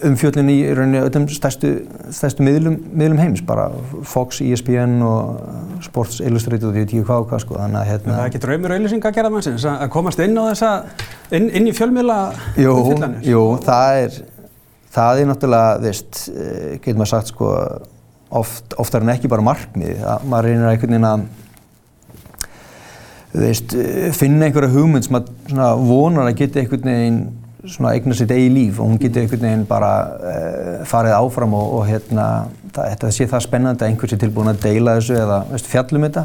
umfjöllin 0.06 0.48
í 0.48 0.58
rauninni 0.72 1.00
öllum 1.02 1.26
stærstu, 1.32 1.72
stærstu 2.14 2.44
miðlum, 2.44 2.76
miðlum 2.96 3.20
heims, 3.20 3.42
bara 3.44 3.68
Fox, 4.08 4.40
ESPN 4.44 5.00
og 5.04 5.82
Sports 5.84 6.20
Illustrated 6.24 6.68
og 6.68 6.78
ég 6.78 6.86
veit 6.86 6.94
ekki 6.94 7.04
hvað 7.08 7.24
og 7.24 7.28
hvað 7.32 7.42
sko, 7.44 7.58
þannig 7.58 7.80
að 7.82 7.90
hérna... 7.90 8.14
Það 8.14 8.22
er 8.22 8.30
ekki 8.30 8.42
draumur 8.44 8.74
auðlýsing 8.76 9.08
að 9.10 9.18
gera 9.18 9.32
mannsins, 9.34 9.66
að 9.68 9.92
komast 9.92 10.22
inn 10.24 10.40
á 10.40 10.42
þessa, 10.48 10.72
inn, 11.36 11.50
inn 11.60 11.68
í 11.68 11.74
fjölmiðla 11.76 12.18
umfjöllanir? 12.54 13.20
Jú, 13.26 13.34
jú, 13.34 13.44
það 13.66 14.00
er, 14.06 14.18
það 14.96 15.22
er 15.22 15.30
náttúrulega, 15.32 15.76
veist, 15.84 16.22
eh, 16.32 16.72
getur 16.78 17.02
maður 17.02 17.12
sagt 17.12 17.34
sko, 17.34 17.52
oft, 18.40 18.78
oftar 18.80 19.04
en 19.04 19.14
ekki 19.16 19.30
bara 19.32 19.44
markmið, 19.44 20.00
að 20.00 20.28
maður 20.32 20.50
reynir 20.50 20.72
einhvern 20.72 20.96
veginn 20.96 21.10
að 21.10 21.28
veist, 23.32 23.76
finna 24.18 24.48
einhverja 24.48 24.72
hugmynd 24.72 25.06
sem 25.06 25.18
að 25.20 25.84
vonar 25.86 26.30
að 26.30 26.40
geta 26.40 26.60
einhvern 26.62 26.90
veginn 26.90 27.20
svona 27.68 27.92
eigna 27.94 28.16
sitt 28.16 28.32
eigi 28.32 28.48
líf 28.52 28.80
og 28.80 28.88
hún 28.88 29.00
getur 29.00 29.22
einhvern 29.22 29.44
veginn 29.44 29.66
bara 29.68 29.90
uh, 30.16 30.76
farið 30.88 31.16
áfram 31.18 31.54
og, 31.56 31.74
og 31.78 31.88
hérna, 31.88 32.26
það, 32.72 32.92
þetta 32.94 33.10
sé 33.14 33.26
það 33.30 33.44
spennandi 33.46 33.84
að 33.84 33.92
einhvers 33.92 34.14
er 34.16 34.22
tilbúin 34.22 34.52
að 34.52 34.62
deila 34.64 34.96
þessu 34.98 35.18
eða 35.20 35.40
veist, 35.50 35.68
fjallum 35.70 36.06
þetta. 36.08 36.24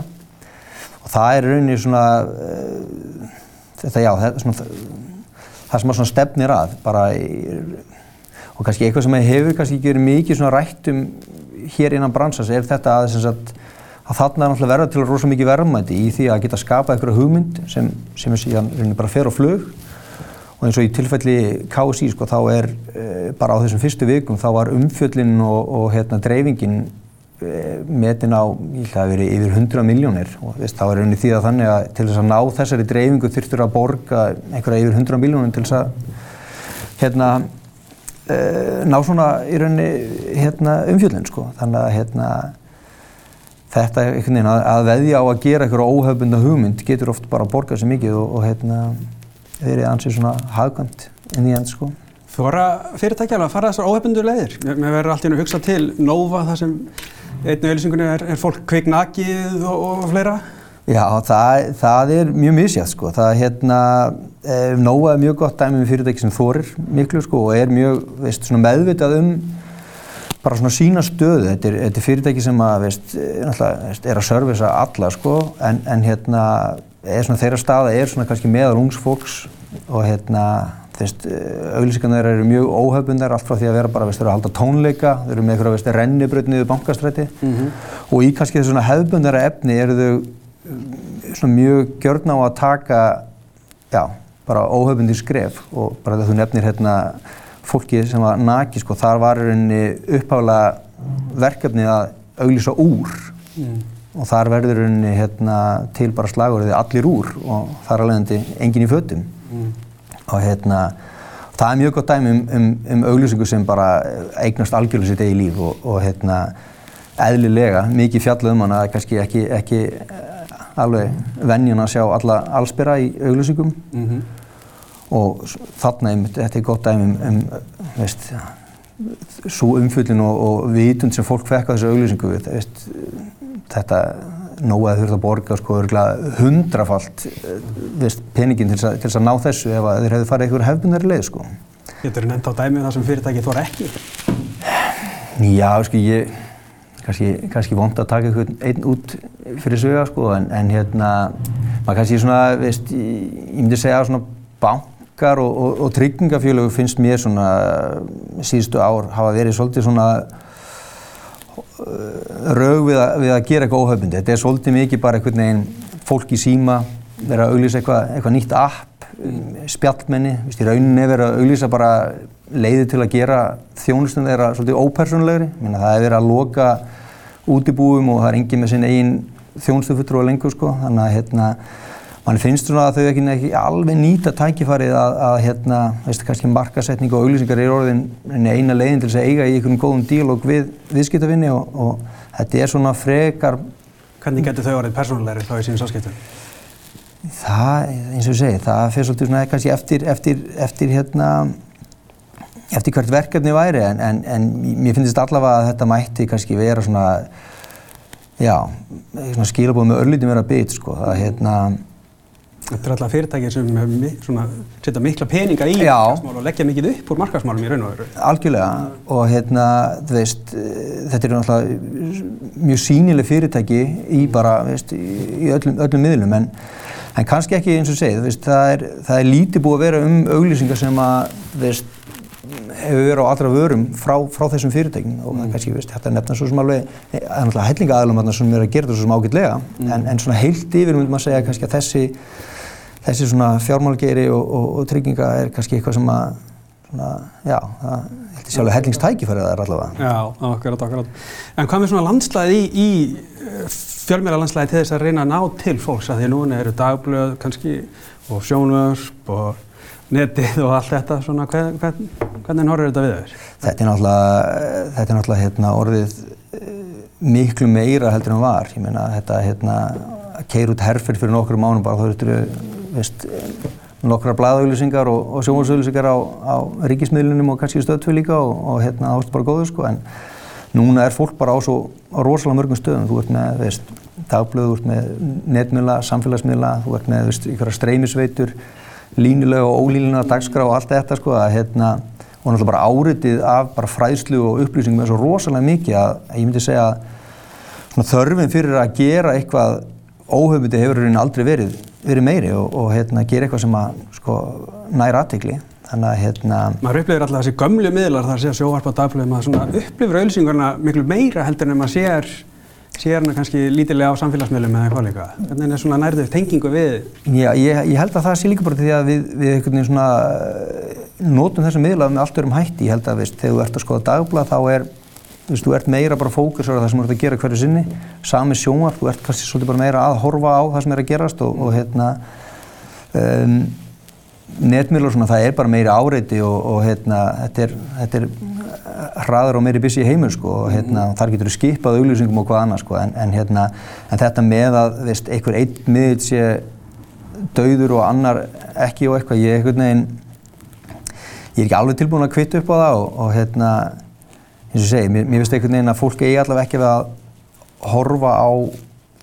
Og 1.04 1.12
það 1.13 1.39
er 1.39 1.50
rauninni 1.50 1.78
svona 1.82 2.06
uh, 2.24 3.34
þetta 3.84 4.06
já, 4.06 4.12
það, 4.24 4.39
svona, 4.46 4.70
það 5.68 5.84
sem 5.84 5.94
að 5.94 6.00
svona 6.00 6.13
stefnir 6.13 6.56
að 6.56 6.78
bara 6.86 7.06
í, 7.18 7.28
og 8.56 8.63
kannski 8.63 8.88
eitthvað 8.88 9.08
sem 9.10 9.20
hefur 9.28 9.58
kannski 9.60 9.80
ekki 9.80 9.91
verið 9.91 10.08
mikið 10.08 10.39
svona 10.39 10.56
rætt 10.56 10.91
um 10.94 11.06
hér 11.76 11.98
innan 11.98 12.13
bransas 12.13 12.52
er 12.54 12.65
þetta 12.65 13.00
að, 13.02 13.10
sagt, 13.20 13.52
að 13.52 13.63
þarna 14.13 14.46
er 14.46 14.52
náttúrulega 14.52 14.76
verða 14.76 14.91
til 14.94 15.06
rosa 15.06 15.28
mikið 15.30 15.48
verðmæti 15.50 15.96
í 15.98 16.10
því 16.13 16.28
að 16.30 16.44
geta 16.44 16.60
skapað 16.62 16.96
einhverja 16.96 17.18
hugmynd 17.18 17.62
sem, 17.72 17.88
sem 18.20 18.36
er 18.36 18.41
síðan 18.41 18.91
bara 18.98 19.10
fer 19.10 19.26
á 19.26 19.34
flug. 19.34 19.63
Og 20.60 20.68
eins 20.68 20.78
og 20.78 20.86
í 20.86 20.91
tilfelli 20.94 21.38
KSI 21.74 22.12
sko 22.13 22.28
þá 22.30 22.38
er 22.54 22.68
e, 22.70 23.08
bara 23.39 23.58
á 23.58 23.62
þessum 23.63 23.82
fyrstu 23.82 24.08
vikum 24.08 24.38
þá 24.39 24.46
var 24.56 24.70
umfjöllin 24.72 25.34
og, 25.44 25.72
og 25.80 25.88
hérna 25.96 26.20
dreifingin 26.22 26.78
e, 27.41 27.50
metin 27.89 28.36
á, 28.38 28.46
ég 28.78 28.94
held 28.94 29.00
að 29.02 29.13
veri 29.15 29.30
yfir 29.36 29.58
100 29.58 29.88
miljónir 29.89 30.32
og 30.39 30.60
veist, 30.62 30.78
þá 30.78 30.86
er 30.86 31.02
rauninni 31.02 31.20
því 31.20 31.34
að 31.36 31.48
þannig 31.50 31.72
að 31.74 31.88
til 31.98 32.06
þess 32.06 32.22
að 32.22 32.30
ná 32.30 32.38
þessari 32.60 32.88
dreifingu 32.94 33.32
þurftur 33.36 33.65
að 33.65 33.74
borga 33.74 34.22
einhverja 34.54 34.86
yfir 34.86 35.00
100 35.02 35.22
miljónir 35.26 35.56
til 35.58 35.65
þess 35.65 35.80
að 35.82 35.89
hérna 37.02 37.32
e, 38.30 38.38
ná 38.86 39.00
svona 39.02 39.32
í 39.50 39.60
rauninni 39.60 39.89
hérna, 40.38 40.78
umfjöllin 40.94 41.28
sko. 41.28 41.50
Þannig 41.58 41.82
að 41.82 41.98
hérna 41.98 42.30
þetta 43.76 44.06
einhvern 44.06 44.40
veginn 44.40 44.50
að, 44.52 44.62
að 44.72 44.88
veðja 44.90 45.22
á 45.22 45.24
að 45.26 45.44
gera 45.44 45.68
eitthvað 45.68 45.92
óhefbunda 45.92 46.40
hugmynd 46.44 46.86
getur 46.88 47.12
oft 47.12 47.30
bara 47.32 47.46
að 47.46 47.54
borga 47.54 47.78
sér 47.80 47.92
mikið 47.92 48.18
og, 48.18 48.34
og 48.38 48.48
hérna 48.48 48.80
verið 49.60 49.88
ansið 49.90 50.18
svona 50.18 50.34
hagkvæmt 50.56 51.08
inn 51.36 51.50
í 51.50 51.56
enn 51.56 51.68
sko. 51.70 51.92
Að 52.36 52.98
fyrirtækja 53.00 53.38
alveg 53.38 53.48
að 53.48 53.54
fara 53.54 53.70
þessar 53.72 53.90
óhefbundu 53.92 54.24
leiðir. 54.26 54.58
Mér 54.66 54.98
verður 54.98 55.14
alltaf 55.14 55.32
að 55.32 55.40
hugsa 55.40 55.62
til 55.64 55.82
Nova 56.04 56.44
þar 56.50 56.60
sem 56.60 56.74
einu 57.46 57.56
auðvilsingunni 57.56 58.08
er, 58.12 58.26
er 58.34 58.40
fólk 58.42 58.66
kveiknakið 58.68 59.62
og, 59.62 59.84
og 59.86 60.08
fleira. 60.12 60.36
Já, 60.86 61.04
það, 61.26 61.68
það 61.80 62.12
er 62.14 62.34
mjög 62.44 62.58
misjátt 62.60 62.92
sko. 62.92 63.12
Það 63.16 63.30
er 63.32 63.40
hérna, 63.40 63.78
eh, 64.44 64.74
Nova 64.78 65.14
er 65.14 65.22
mjög 65.24 65.40
gott 65.40 65.56
dæmi 65.62 65.80
með 65.80 65.94
fyrirtæki 65.94 66.26
sem 66.26 66.34
þorir 66.36 66.74
miklu 67.00 67.24
sko 67.26 67.46
og 67.48 67.56
er 67.58 67.72
mjög, 67.74 68.04
veist, 68.26 68.52
meðvitað 68.52 69.16
um 69.22 69.32
bara 70.46 70.60
svona 70.60 70.74
sína 70.74 71.04
stöðu. 71.06 71.50
Þetta 71.50 71.70
er, 71.72 71.78
þetta 71.88 72.02
er 72.02 72.06
fyrirtæki 72.06 72.46
sem 72.46 72.64
að, 72.64 72.88
veist, 72.88 73.18
veist, 73.18 74.06
er 74.06 74.22
að 74.22 74.28
servisa 74.30 74.72
alla 74.86 75.12
sko 75.14 75.36
en, 75.66 75.82
en 75.90 76.06
hérna 76.06 76.46
svona 77.04 77.42
þeirra 77.42 77.62
staða 77.62 77.94
er 77.98 78.10
svona 78.10 78.28
kannski 78.30 78.50
meðal 78.52 78.80
ungs 78.80 78.98
fólks 79.02 79.44
og 79.90 80.06
hérna 80.06 80.46
þú 80.96 81.04
veist, 81.04 81.26
auglýsingarnar 81.76 82.30
eru 82.30 82.46
mjög 82.48 82.70
óhefbundar 82.72 83.36
allt 83.36 83.46
frá 83.48 83.58
því 83.60 83.70
að 83.70 83.78
vera 83.80 83.92
bara, 83.92 84.08
veist, 84.08 84.22
þeir 84.22 84.26
eru 84.26 84.32
að 84.32 84.38
halda 84.38 84.52
tónleika 84.60 85.14
þeir 85.26 85.36
eru 85.36 85.46
með 85.46 85.56
eitthvað, 85.56 85.76
veist, 85.76 85.90
rennibröð 85.98 86.52
niður 86.52 86.70
bankastræti 86.70 87.26
mm 87.28 87.54
-hmm. 87.54 87.72
og 88.10 88.24
í 88.24 88.32
kannski 88.38 88.60
þessu 88.60 88.72
svona 88.72 88.86
hefbundara 88.88 89.44
efni 89.50 89.80
eru 89.82 89.98
þau 90.00 90.12
svona 91.36 91.54
mjög 91.54 91.90
gjörn 92.02 92.32
á 92.32 92.38
að 92.38 92.56
taka 92.60 93.00
já, 93.92 94.04
bara 94.48 94.68
óhefbundi 94.70 95.16
skref 95.16 95.62
og 95.74 95.98
bara 96.04 96.18
þegar 96.18 96.32
þú 96.32 96.38
nefnir 96.40 96.64
hérna 96.70 96.96
fólki 97.65 98.04
sem 98.08 98.21
var 98.21 98.38
naki, 98.38 98.80
sko, 98.80 98.95
þar 98.95 99.21
var 99.23 99.41
uppháðlega 99.41 100.78
verkefni 101.36 101.86
að 101.89 102.13
auglýsa 102.38 102.71
úr 102.71 103.12
mm 103.58 103.84
og 104.15 104.28
þar 104.30 104.51
verður 104.54 104.82
hérna, 105.15 105.58
til 105.95 106.12
bara 106.15 106.32
slagurðið 106.32 106.75
allir 106.78 107.10
úr 107.10 107.34
og 107.43 107.73
þar 107.88 108.06
alveg 108.06 108.19
hendi 108.19 108.62
engin 108.63 108.86
í 108.86 108.89
fötum 108.89 109.25
mm. 109.25 109.65
og 110.30 110.39
hérna 110.43 110.80
það 111.56 111.67
er 111.67 111.82
mjög 111.82 111.97
gott 111.97 112.13
dæmi 112.13 112.32
um, 112.32 112.39
um, 112.58 112.69
um 112.95 113.04
auglýsingu 113.12 113.47
sem 113.49 113.65
bara 113.67 113.89
eignast 114.41 114.75
algjörlega 114.75 115.12
sitt 115.12 115.25
eigi 115.25 115.38
líf 115.39 115.60
og, 115.60 115.84
og 115.84 115.99
hérna 116.04 116.39
eðlilega 117.25 117.86
mikið 117.91 118.25
fjallað 118.28 118.56
um 118.56 118.65
hana 118.65 118.80
það 118.80 118.88
er 118.88 118.95
kannski 118.95 119.19
ekki, 119.23 119.43
ekki 119.60 119.82
eh, 119.91 120.56
alveg 120.84 121.43
vennjun 121.51 121.84
að 121.84 121.93
sjá 121.95 122.04
alla 122.06 122.41
allsbyrra 122.60 122.97
í 123.04 123.12
auglýsingum 123.19 123.71
mm 123.71 124.08
-hmm. 124.10 124.25
Og 125.13 125.44
þarna 125.82 126.13
einmitt, 126.13 126.38
þetta 126.38 126.60
er 126.60 126.65
gott 126.65 126.86
dæmi 126.86 127.10
um, 127.10 127.18
um 127.30 127.41
veist, 127.98 128.32
svo 129.52 129.76
umfjöldin 129.78 130.24
og, 130.24 130.39
og 130.48 130.72
vitund 130.74 131.13
sem 131.13 131.28
fólk 131.28 131.46
fekk 131.50 131.70
á 131.70 131.74
þessu 131.76 131.91
auglýsingu 131.91 132.32
veist, 132.32 132.88
þetta 133.74 134.02
nógu 134.63 134.88
að 134.88 135.02
þurft 135.02 135.15
að 135.18 135.22
borga 135.24 135.58
sko 135.60 135.82
hundrafalt 136.39 137.26
peningin 138.36 138.72
til 138.72 138.80
þess 138.80 139.20
að 139.20 139.26
ná 139.28 139.34
þessu 139.44 139.74
ef 139.76 139.89
þeir 139.89 140.15
hefðu 140.15 140.30
farið 140.30 140.48
einhverju 140.48 140.70
hefbundari 140.70 141.12
leið 141.12 141.26
sko. 141.28 141.46
Getur 142.02 142.24
þið 142.24 142.32
nefnt 142.32 142.50
á 142.50 142.54
dæmið 142.62 142.80
um 142.80 142.88
það 142.88 142.96
sem 142.96 143.06
fyrirtækið 143.10 143.48
þóra 143.50 143.65
ekki? 143.65 143.89
Já, 145.52 145.72
sko 145.84 146.00
ég 146.00 146.32
kannski, 147.06 147.30
kannski 147.52 147.78
vond 147.78 148.00
að 148.00 148.10
taka 148.10 148.32
einhvern 148.32 148.56
einn 148.65 148.88
út 148.88 149.15
fyrir 149.63 149.82
söga 149.82 150.06
sko 150.10 150.32
en, 150.38 150.48
en 150.56 150.72
hérna 150.74 151.12
maður 151.86 152.00
kannski 152.00 152.22
svona, 152.22 152.39
veist, 152.62 152.91
ég, 152.96 153.52
myndi 153.60 153.80
segja 153.80 154.04
svona 154.08 154.24
bankar 155.15 155.39
og, 155.39 155.58
og, 155.58 155.82
og 155.82 155.93
tryggingafélög 155.93 156.71
finnst 156.71 156.99
mér 156.99 157.17
svona 157.17 158.01
síðustu 158.41 158.80
ár 158.80 159.08
hafa 159.12 159.32
verið 159.34 159.56
svolítið 159.56 159.84
svona 159.84 160.28
raug 162.56 162.89
við 162.89 162.99
við 163.21 163.32
að 163.32 163.45
gera 163.47 163.65
eitthvað 163.65 163.84
óhaupundi. 163.86 164.17
Þetta 164.17 164.32
er 164.32 164.41
svolítið 164.41 164.73
mikið 164.75 165.01
bara 165.01 165.19
einhvern 165.19 165.39
veginn 165.39 165.63
fólk 166.06 166.32
í 166.32 166.39
síma, 166.39 166.82
vera 167.21 167.47
að 167.47 167.56
auglýsa 167.56 167.80
eitthvað, 167.80 168.12
eitthvað 168.15 168.36
nýtt 168.36 168.56
app, 168.60 169.08
spjallmenni, 169.71 170.36
í 170.51 170.67
rauninni 170.67 171.08
vera 171.08 171.30
að 171.30 171.39
auglýsa 171.39 171.71
bara 171.71 171.91
leiði 172.51 172.86
til 172.91 173.01
að 173.01 173.15
gera 173.15 173.39
þjónustum 173.86 174.28
þeirra 174.28 174.51
svolítið 174.58 174.82
ópersonlegri. 174.82 175.49
Það 175.63 175.89
er 175.93 176.04
verið 176.04 176.19
að 176.19 176.30
loka 176.30 176.69
útibúum 177.47 178.12
og 178.12 178.21
það 178.21 178.30
er 178.34 178.39
engin 178.41 178.63
með 178.65 178.73
sinn 178.73 178.88
eigin 178.88 179.17
þjónustufuttru 179.63 180.19
og 180.19 180.28
lengur 180.28 180.51
sko. 180.51 180.75
Þannig 180.84 181.06
að 181.06 181.15
hérna, 181.15 181.49
mann 182.26 182.40
finnst 182.42 182.70
svona 182.70 182.88
að 182.90 182.98
þau 182.98 183.10
ekki, 183.12 183.24
ekki 183.36 183.52
alveg 183.60 183.98
nýta 184.00 184.34
tækifarið 184.36 184.96
að, 184.98 185.18
að 185.28 185.36
hérna, 185.44 185.82
veistu, 186.08 186.26
kannski 186.26 186.50
markasetning 186.50 187.14
og 187.14 187.26
auglýsingar 187.28 187.62
er 187.62 187.74
orðin 187.74 188.08
eina 188.26 188.74
leiðin 188.78 189.04
til 189.04 189.12
þess 189.12 189.20
að 189.22 189.30
eiga 189.30 189.46
í 189.46 189.60
einhvern 189.60 189.82
góðum 189.82 190.02
dílóg 190.10 190.48
við 190.50 190.72
viðskiptafinni 190.90 191.54
og, 191.54 191.78
og 191.78 192.02
þetta 192.40 192.64
er 192.64 192.74
svona 192.74 192.96
frekar... 192.98 193.60
Hvernig 194.26 194.50
getur 194.50 194.66
þau 194.66 194.80
orðið 194.80 194.98
persónulegri 194.98 195.46
þá 195.46 195.54
í 195.60 195.68
síðan 195.68 195.82
sáskiptum? 195.84 196.18
Það, 197.36 197.94
eins 198.16 198.26
og 198.26 198.34
ég 198.34 198.42
segi, 198.42 198.62
það 198.66 198.84
fyrir 198.94 199.08
svolítið 199.10 199.30
svona 199.30 199.46
kannski 199.50 199.74
eftir, 199.74 200.10
eftir, 200.10 200.44
eftir 200.66 200.94
hérna, 200.94 201.30
eftir 202.74 202.94
hvert 202.94 203.14
verkefni 203.14 203.54
væri 203.54 203.82
en, 203.86 204.02
en, 204.02 204.22
en 204.30 204.48
mér 204.82 204.98
finnst 204.98 205.22
allavega 205.22 205.62
að 205.62 205.72
þetta 205.72 205.88
mætti 205.90 206.28
kannski 206.30 206.58
vera 206.58 206.84
svona, 206.86 207.08
já, 208.42 208.56
svona 209.14 209.50
skilabóð 209.50 209.92
með 209.92 210.02
örlítið 210.04 210.32
meira 210.32 210.46
bit, 210.46 210.74
sko, 210.78 210.98
það 211.02 211.22
hérna, 211.22 211.58
Þetta 212.65 212.88
er 212.88 212.93
alltaf 212.95 213.12
fyrirtækir 213.13 213.51
sem 213.54 213.67
setja 214.82 215.01
mikla 215.04 215.28
peninga 215.30 215.67
í 215.69 215.75
markaðsmál 215.78 216.39
og 216.39 216.45
leggja 216.47 216.65
mikið 216.65 216.88
upp 216.91 217.12
úr 217.13 217.19
markaðsmálum 217.21 217.65
í 217.65 217.69
raun 217.69 217.84
og 217.86 217.91
veru. 217.93 218.08
Algjörlega 218.30 218.69
og 219.13 219.21
hérna, 219.30 219.65
veist, 220.10 220.54
þetta 221.12 221.30
er 221.30 221.36
náttúrulega 221.36 222.63
mjög 222.71 222.82
sínileg 222.82 223.30
fyrirtæki 223.30 223.82
í 224.17 224.23
bara, 224.34 224.56
veist, 224.65 224.95
í 224.97 225.51
öllum, 225.54 225.78
öllum 225.86 226.06
miðlum 226.08 226.34
en, 226.39 226.47
en 227.13 227.28
kannski 227.30 227.60
ekki 227.60 227.75
eins 227.78 227.91
og 227.93 227.99
segið, 227.99 228.32
það 228.47 228.71
er, 228.71 228.88
það 229.12 229.21
er 229.21 229.30
lítið 229.30 229.65
búið 229.67 229.78
að 229.78 229.86
vera 229.86 230.01
um 230.08 230.17
auglýsingar 230.39 230.82
sem 230.82 230.97
að, 231.06 231.38
veist, 231.62 231.93
hefur 232.82 233.08
verið 233.12 233.21
á 233.21 233.30
allra 233.30 233.54
vörum 233.54 233.86
frá, 233.97 234.15
frá 234.34 234.49
þessum 234.56 234.73
fyrirtækjum 234.73 235.21
og 235.21 235.38
mm. 235.38 235.54
kannski, 235.54 235.75
þetta 235.93 236.10
er 236.10 236.17
nefna 236.17 236.38
svo 236.38 236.49
sem 236.49 236.60
alveg, 236.62 236.89
það 237.13 237.21
er 237.21 237.45
náttúrulega 237.45 237.69
hellinga 237.69 238.01
aðlum 238.01 238.34
sem 238.38 238.51
er 238.54 238.65
að 238.65 238.73
gera 238.73 238.89
þetta 238.89 238.97
svo 238.97 239.06
sem 239.08 239.15
ágætlega 239.15 239.56
mm. 239.62 239.93
en, 239.95 240.06
en 240.12 240.21
svona 240.21 240.41
heilt 240.41 240.78
yfir 240.82 240.99
vil 240.99 241.08
maður 241.08 241.25
segja 241.25 241.45
kannski 241.47 241.65
að 241.65 241.75
þessi 241.78 242.04
þessi 243.06 243.30
svona 243.32 243.56
fjármálgeiri 243.63 244.28
og, 244.34 244.44
og, 244.44 244.68
og 244.80 244.89
trygginga 244.89 245.32
er 245.41 245.52
kannski 245.56 245.78
eitthvað 245.78 246.00
sem 246.00 246.12
að 246.12 246.38
svona, 246.96 247.10
já, 247.46 247.58
það 247.82 248.08
heldur 248.36 248.56
sjálfur 248.56 248.76
hellingstækifærið 248.76 249.46
það 249.46 249.52
er 249.52 249.63
allavega. 249.65 249.91
Já, 250.00 250.15
akkurat, 250.50 250.86
akkurat. 250.88 251.22
En 251.58 251.70
hvað 251.70 251.84
með 251.84 251.91
svona 251.91 252.06
landslæði 252.10 252.58
í, 252.58 252.65
í 252.86 252.89
eh, 253.46 253.78
fjölmjöla 254.06 254.41
landslæði 254.41 254.72
til 254.72 254.82
þess 254.82 254.96
að 254.96 255.06
reyna 255.06 255.26
að 255.26 255.32
ná 255.34 255.39
til 255.62 255.78
fólks 255.82 256.10
að 256.13 256.22
því 256.22 256.32
núna 256.34 256.60
eru 256.62 256.74
dagblöð 256.78 257.38
kannski 257.41 257.78
og 258.34 258.46
sjónvörp 258.46 259.32
og 259.36 259.63
netið 260.15 260.62
og 260.63 260.76
allt 260.78 260.91
þetta 260.94 261.20
svona, 261.26 261.48
hvern, 261.50 261.80
hvern, 261.82 262.10
hvernig 262.46 262.72
horfður 262.72 262.91
þetta 262.91 263.06
við 263.06 263.15
þér? 263.15 263.36
Þetta 263.65 263.86
er 263.86 263.89
náttúrulega, 263.89 264.60
þetta 264.98 265.08
er 265.08 265.20
náttúrulega 265.20 265.46
hérna, 265.46 265.74
orðið 265.82 266.18
eh, 266.60 266.72
miklu 267.26 267.70
meira 267.72 268.13
heldur 268.13 268.38
en 268.38 268.46
var. 268.46 268.72
Ég 268.76 268.86
meina 268.86 269.10
þetta 269.15 269.41
hérna, 269.46 269.78
að 270.36 270.48
keira 270.52 270.76
út 270.76 270.86
herfyrir 270.86 271.22
fyrir 271.22 271.34
nokkru 271.34 271.60
mánum 271.60 271.84
bara 271.86 271.98
þá 271.98 272.10
þurftur 272.10 272.34
veist, 272.96 273.28
nokkra 274.06 274.36
bladauðlýsingar 274.38 275.10
og, 275.10 275.36
og 275.38 275.46
sjónvarsauðlýsingar 275.48 276.08
á, 276.08 276.16
á 276.16 276.56
ríkismiðlunum 276.92 277.54
og 277.54 277.60
kannski 277.62 277.84
stöðtvið 277.84 278.20
líka 278.20 278.38
og, 278.38 278.56
og 278.72 278.82
hérna 278.86 279.14
ástu 279.16 279.34
bara 279.34 279.48
góður 279.48 279.70
sko 279.72 279.86
en 279.90 280.00
núna 280.76 281.06
er 281.08 281.16
fólk 281.16 281.38
bara 281.40 281.56
á 281.56 281.60
svo 281.64 281.90
á 282.12 282.20
rosalega 282.24 282.60
mörgum 282.60 282.80
stöðum. 282.80 283.08
Þú 283.10 283.22
ert 283.22 283.32
með, 283.36 283.62
veist, 283.64 283.94
dagblöð, 284.32 284.68
þú 284.68 284.76
ert 284.78 284.90
með 284.90 285.08
netmiðla, 285.58 286.00
samfélagsmiðla, 286.10 286.74
þú 286.84 286.98
ert 287.00 287.08
með, 287.12 287.30
veist, 287.32 287.48
ykkur 287.54 287.72
streymisveitur, 287.76 288.54
línulega 289.16 289.68
og 289.68 289.88
ólínulega 289.88 290.28
dagskrá 290.34 290.66
og 290.68 290.76
allt 290.76 290.92
þetta 290.92 291.18
sko 291.20 291.36
að 291.40 291.54
hérna 291.56 291.96
og 292.46 292.54
náttúrulega 292.54 292.70
bara 292.70 292.86
áritið 292.86 293.44
af 293.50 293.70
bara 293.74 293.90
fræðslu 293.90 294.40
og 294.46 294.64
upplýsingum 294.66 295.02
er 295.02 295.10
svo 295.10 295.18
rosalega 295.18 295.66
mikið 295.66 295.96
að 295.98 296.12
ég 296.36 296.44
myndi 296.44 296.62
segja 296.62 296.84
að 297.96 298.10
þörfin 298.12 298.52
fyrir 298.54 298.78
að 298.78 298.92
gera 299.00 299.34
eitthvað 299.34 299.80
óhauðmyndi 300.30 300.82
hefur 300.82 301.02
raunin 301.02 301.22
aldrei 301.22 301.46
verið, 301.48 301.78
verið 302.06 302.26
meiri 302.26 302.52
og, 302.58 302.74
og 302.74 302.92
hérna, 302.96 303.26
gera 303.30 303.48
eitthvað 303.48 303.66
sem 303.66 303.78
að 303.78 304.02
sko, 304.18 304.40
næra 304.96 305.24
aðtegli. 305.24 305.60
Þannig 305.86 306.10
að 306.10 306.20
hérna... 306.24 306.60
Maður 306.82 307.04
upplifir 307.04 307.24
alltaf 307.28 307.44
þessi 307.44 307.58
gömlu 307.62 307.94
miðlar 307.94 308.26
þar 308.26 308.40
að 308.40 308.44
segja 308.44 308.58
sjóvarpa 308.58 308.94
dagblöðum 308.98 309.38
að 309.38 309.46
svona 309.46 309.66
upplifir 309.70 310.20
auðlýsingarna 310.22 310.70
miklu 310.82 311.06
meira 311.06 311.46
heldur 311.46 311.70
en 311.70 311.78
maður 311.78 311.94
sér 311.94 312.30
sér 313.00 313.20
hana 313.20 313.36
kannski 313.36 313.68
lítilega 313.74 314.14
á 314.14 314.20
samfélagsmiðlum 314.20 314.76
eða 314.76 314.88
eitthvað 314.88 315.08
líka. 315.10 315.26
Hvernig 315.50 315.74
er 315.76 315.82
svona 315.82 316.00
nærðu 316.02 316.26
tengingu 316.32 316.72
við? 316.74 316.94
Já, 317.28 317.50
ég, 317.60 317.82
ég 317.92 318.00
held 318.00 318.16
að 318.16 318.28
það 318.28 318.38
sé 318.40 318.52
líka 318.52 318.66
bara 318.66 318.80
því 318.80 318.92
að 318.96 319.10
við, 319.10 319.24
við 319.42 319.54
einhvern 319.56 319.78
veginn 319.78 319.90
svona 319.90 320.08
eh, 320.36 321.02
notum 321.36 321.68
þessa 321.68 321.82
miðla 321.84 322.10
með 322.12 322.22
allt 322.24 322.40
örum 322.42 322.56
hætti. 322.56 322.88
Ég 322.88 322.96
held 322.96 323.10
að 323.12 323.22
veist, 323.22 323.38
þegar 323.42 323.56
þú 323.56 323.64
ert 323.66 323.80
að 323.80 323.86
skoða 323.86 324.06
dagblad 324.10 324.52
þá 324.52 324.58
er, 324.76 324.88
veist, 325.48 325.66
þú 325.66 325.76
ert 325.78 325.90
meira 325.92 326.18
bara 326.20 326.34
fókusur 326.34 326.78
á 326.78 326.84
það 326.84 326.90
sem 326.92 327.02
þú 327.02 327.06
ert 327.06 327.16
að 327.16 327.24
gera 327.24 327.40
hverju 327.42 327.62
sinni. 327.62 327.86
Sami 328.26 328.58
sjónvarp, 328.60 329.00
þú 329.00 329.12
ert 329.12 329.24
kannski 329.26 329.50
svolítið 329.50 329.72
bara 329.72 329.84
meira 329.84 330.04
að 330.10 330.20
horfa 330.26 330.58
á 330.58 330.64
það 330.74 330.86
sem 330.86 330.96
er 330.96 331.04
að 331.04 331.10
gerast 331.12 331.44
og, 331.46 331.62
og 331.62 331.74
hérna, 331.76 332.12
um, 333.22 333.58
netmiðlur 334.56 335.10
og 335.10 335.16
svona, 335.16 335.30
það 335.30 335.48
er 335.48 335.56
bara 335.58 335.72
meiri 335.72 335.92
áreiti 335.92 336.42
og, 336.46 336.58
og 336.72 336.84
hérna, 336.86 337.22
þetta 337.44 337.66
er, 337.66 337.74
þetta 338.00 338.22
er 338.22 338.28
hraður 339.26 339.60
og 339.60 339.66
meiri 339.66 339.82
busy 339.84 340.04
í 340.04 340.08
heimur 340.08 340.32
sko 340.34 340.52
og 340.64 340.70
hérna, 340.74 341.08
þar 341.18 341.34
getur 341.34 341.50
þú 341.50 341.56
skipað 341.56 342.00
auglýsingum 342.00 342.40
og 342.42 342.48
hvað 342.50 342.62
annað 342.62 342.84
sko 342.84 343.00
en, 343.00 343.14
en 343.20 343.34
hérna, 343.36 343.66
en 344.10 344.22
þetta 344.22 344.46
með 344.46 344.78
að, 344.80 345.00
veist, 345.10 345.32
einhver 345.34 345.58
einn 345.60 345.92
miðl 345.92 346.22
sé 346.24 346.46
dauður 347.58 347.98
og 347.98 348.06
annar 348.06 348.42
ekki 348.86 349.10
og 349.10 349.18
eitthvað, 349.18 349.44
ég 349.44 349.60
einhvern 349.60 349.84
veginn, 349.84 350.06
ég 351.56 351.62
er 351.62 351.68
ekki 351.68 351.78
alveg 351.80 352.00
tilbúin 352.00 352.28
að 352.28 352.34
kvitta 352.38 352.62
upp 352.62 352.72
á 352.72 352.76
það 352.76 353.02
og, 353.02 353.08
og 353.26 353.34
hérna, 353.36 353.72
eins 354.76 354.84
og 354.84 354.90
segi, 354.92 355.12
mér, 355.12 355.28
mér 355.30 355.42
finnst 355.42 355.56
einhvern 355.56 355.78
veginn 355.78 355.94
að 355.94 356.02
fólk 356.02 356.26
eigi 356.26 356.42
allavega 356.42 356.68
ekki 356.68 356.82
að 356.84 357.06
horfa 357.86 358.34
á 358.36 358.50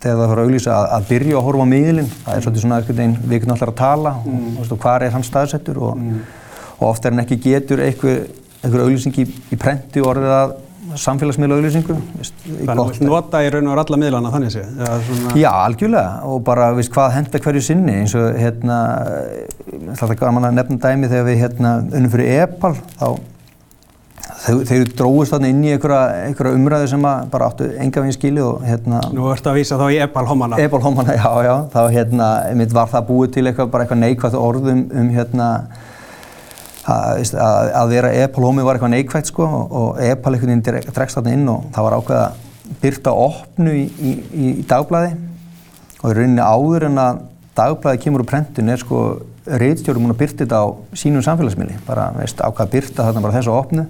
þegar 0.02 0.18
það 0.18 0.30
fyrir 0.32 0.42
að 0.42 0.48
auglýsa 0.48 0.74
að, 0.74 0.86
að 0.96 1.08
byrja 1.12 1.38
að 1.38 1.46
horfa 1.46 1.66
á 1.66 1.72
miðlinn, 1.72 2.10
það 2.24 2.34
er 2.34 2.44
svolítið 2.46 2.64
svona 2.64 2.78
einhvern 2.80 3.00
veginn, 3.02 3.16
við 3.22 3.36
getum 3.36 3.54
alltaf 3.54 3.72
að 3.72 3.78
tala 3.82 4.12
mm. 4.18 4.48
og, 4.56 4.64
og 4.64 4.82
hvað 4.82 5.06
er 5.06 5.16
hans 5.16 5.30
staðsettur 5.30 5.80
og, 5.82 6.00
mm. 6.00 6.20
og 6.78 6.84
oft 6.88 7.06
er 7.06 7.14
hann 7.14 7.22
ekki 7.22 7.38
getur 7.44 7.82
einhver, 7.84 8.20
einhver 8.62 8.84
auglýsing 8.86 9.22
í, 9.22 9.26
í 9.52 9.58
prenti 9.60 10.02
orðið 10.02 10.36
að 10.40 10.54
samfélagsmiðla 10.98 11.56
auglýsingu. 11.56 11.94
Þannig 12.44 12.72
að 12.72 12.96
þú 12.98 13.06
nota 13.06 13.40
í 13.44 13.50
raun 13.54 13.70
og 13.70 13.80
alla 13.80 13.98
miðlana 14.02 14.32
þannig 14.34 14.52
sé? 14.52 14.64
Svona... 15.06 15.34
Já, 15.40 15.48
algjörlega 15.52 16.28
og 16.28 16.42
bara 16.44 16.66
veist, 16.76 16.92
hvað 16.92 17.14
henda 17.16 17.40
hverju 17.46 17.62
sinni 17.64 17.94
eins 18.02 18.16
og 18.18 18.36
hérna, 18.36 18.78
það 19.98 20.14
er 20.14 20.18
gaman 20.20 20.48
að 20.50 20.58
nefna 20.58 20.80
dæmi 20.82 21.08
þegar 21.12 21.28
við 21.30 21.40
hérna 21.46 21.74
unnum 21.86 22.12
fyrir 22.12 22.42
EPAL 22.42 22.74
þá 22.98 23.06
Þeir, 24.42 24.62
þeir 24.66 24.88
dróðist 24.98 25.36
þarna 25.36 25.50
inn 25.52 25.62
í 25.62 25.70
einhverja, 25.76 26.50
umræðu 26.50 26.88
sem 26.90 27.04
bara 27.30 27.46
áttu 27.46 27.68
enga 27.78 28.02
veginn 28.02 28.16
skili 28.16 28.42
og 28.42 28.64
hérna... 28.66 28.98
Nú 29.14 29.28
ertu 29.30 29.52
að 29.52 29.60
vísa 29.60 29.78
þá 29.78 29.84
í 29.94 30.00
Ebal-Homana. 30.02 30.58
Ebal-Homana, 30.64 31.14
já, 31.14 31.30
já. 31.46 31.52
Þá 31.70 31.80
hérna, 31.94 32.28
mitt 32.58 32.74
var 32.74 32.90
það 32.90 33.06
búið 33.12 33.34
til 33.36 33.44
eitthvað, 33.46 33.70
bara 33.70 33.86
eitthvað 33.86 34.00
neikvægt 34.02 34.38
orðum 34.40 34.82
um 34.98 35.12
hérna 35.14 35.48
að, 36.90 37.22
að, 37.38 37.70
að 37.78 37.92
vera 37.92 38.12
Ebal-Homi 38.24 38.64
var 38.66 38.78
eitthvað 38.78 38.94
neikvægt 38.96 39.30
sko 39.30 39.46
og, 39.46 40.00
Ebal 40.02 40.34
einhvern 40.34 40.56
veginn 40.56 40.90
dregst 40.90 41.18
þarna 41.18 41.34
inn 41.36 41.50
og 41.52 41.68
það 41.74 41.86
var 41.86 41.98
ákveð 41.98 42.22
að 42.22 42.78
byrta 42.82 43.12
opnu 43.26 43.74
í, 43.76 43.84
í, 43.86 44.12
í, 44.12 44.46
í 44.62 44.64
dagblæði 44.68 45.12
og 46.02 46.08
í 46.08 46.16
rauninni 46.18 46.42
áður 46.42 46.88
en 46.88 47.02
að 47.02 47.20
dagblæði 47.58 48.02
kemur 48.02 48.24
úr 48.24 48.30
prentun 48.32 48.72
er 48.72 48.80
sko 48.82 49.02
reytstjórum 49.46 50.06
múin 50.06 50.14
að 50.14 50.22
byrta 50.22 50.44
þetta 50.44 50.62
á 50.62 50.66
sínum 50.98 51.24
samfélagsmiðli, 51.26 51.78
bara 51.86 52.10
veist 52.16 52.40
ákveð 52.42 52.64
að 52.66 52.74
byrta 52.76 53.06
þarna 53.08 53.24
bara 53.24 53.36
þessu 53.38 53.54
opnu 53.54 53.86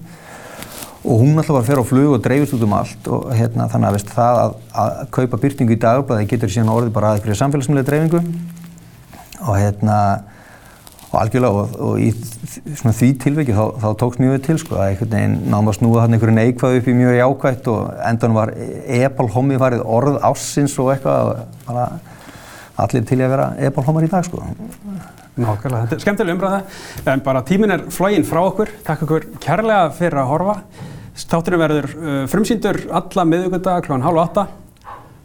og 1.03 1.23
hún 1.23 1.35
alltaf 1.35 1.57
var 1.57 1.63
að 1.65 1.71
ferja 1.71 1.83
á 1.83 1.91
flug 1.91 2.17
og 2.17 2.21
dreifist 2.23 2.55
út 2.57 2.67
um 2.67 2.75
allt 2.79 3.09
og 3.11 3.31
hérna, 3.35 3.69
þannig 3.71 3.89
að 3.89 3.97
veist, 3.97 4.13
það 4.15 4.43
að, 4.43 4.59
að 4.83 5.01
kaupa 5.17 5.41
byrtingu 5.45 5.75
í 5.75 5.81
dagblæði 5.83 6.29
getur 6.31 6.53
síðan 6.55 6.75
orðið 6.75 6.93
bara 6.95 7.11
aðeins 7.11 7.25
fyrir 7.27 7.41
samfélagsmiðlega 7.41 7.89
dreifingu 7.89 8.23
og 9.43 9.57
hérna 9.59 9.97
og 11.13 11.19
algjörlega 11.21 11.65
og, 11.65 11.75
og 11.89 11.99
í 12.01 12.13
svona, 12.15 12.95
því 12.97 13.11
tilviki 13.21 13.57
þá, 13.57 13.65
þá 13.83 13.89
tókst 14.01 14.23
mjög 14.23 14.39
til 14.47 14.57
sko 14.63 14.79
að 14.79 14.87
einhvern 14.93 15.13
veginn 15.17 15.37
náðum 15.53 15.73
að 15.73 15.77
snúa 15.81 16.05
þarna 16.05 16.19
einhverju 16.19 16.37
neikvæð 16.39 16.79
upp 16.79 16.89
í 16.89 16.95
mjög 16.97 17.19
jákvægt 17.19 17.69
og 17.73 17.91
endan 18.09 18.39
var 18.39 18.55
epalhommi 19.03 19.59
farið 19.61 19.85
orð 19.99 20.23
ássins 20.31 20.79
og 20.81 20.95
eitthvað 20.95 21.35
bara 21.67 21.91
allir 22.81 23.05
til 23.07 23.19
að 23.21 23.35
vera 23.35 23.51
epalhommar 23.69 24.07
í 24.07 24.11
dag 24.11 24.25
sko. 24.27 24.41
Nákvæmlega, 25.33 25.85
þetta 25.85 25.97
er 25.97 26.03
skemmtileg 26.05 26.37
umræða, 26.37 26.63
en 27.13 27.23
bara 27.25 27.45
tímin 27.49 27.73
er 27.73 27.85
flóginn 27.93 28.27
frá 28.29 28.43
okkur. 28.43 28.73
Takk 28.85 29.05
okkur 29.07 29.29
kærlega 29.41 29.93
fyrir 29.97 30.21
að 30.21 30.33
horfa. 30.33 30.57
Státturinn 31.13 31.61
verður 31.61 31.89
uh, 31.93 32.11
frumsýndur 32.31 32.85
alla 32.89 33.25
miðugundag 33.29 33.85
kl. 33.87 33.99
halv 34.01 34.23
átta 34.23 34.47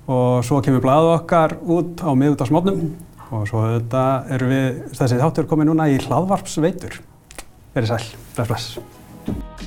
og 0.08 0.44
svo 0.48 0.60
kemur 0.64 0.84
blæðu 0.84 1.14
okkar 1.18 1.58
út 1.64 2.04
á 2.04 2.12
miðugundagsmótnum 2.12 2.84
og 3.28 3.48
svo 3.50 3.64
þetta 3.68 4.04
eru 4.36 4.52
við, 4.52 4.68
þessi 4.96 5.20
þáttur 5.20 5.50
komið 5.52 5.72
núna 5.72 5.90
í 5.92 5.98
hlaðvarpsveitur. 6.06 7.02
Verið 7.76 7.92
sæl, 7.92 8.04
bless 8.38 8.54
bless. 8.54 9.67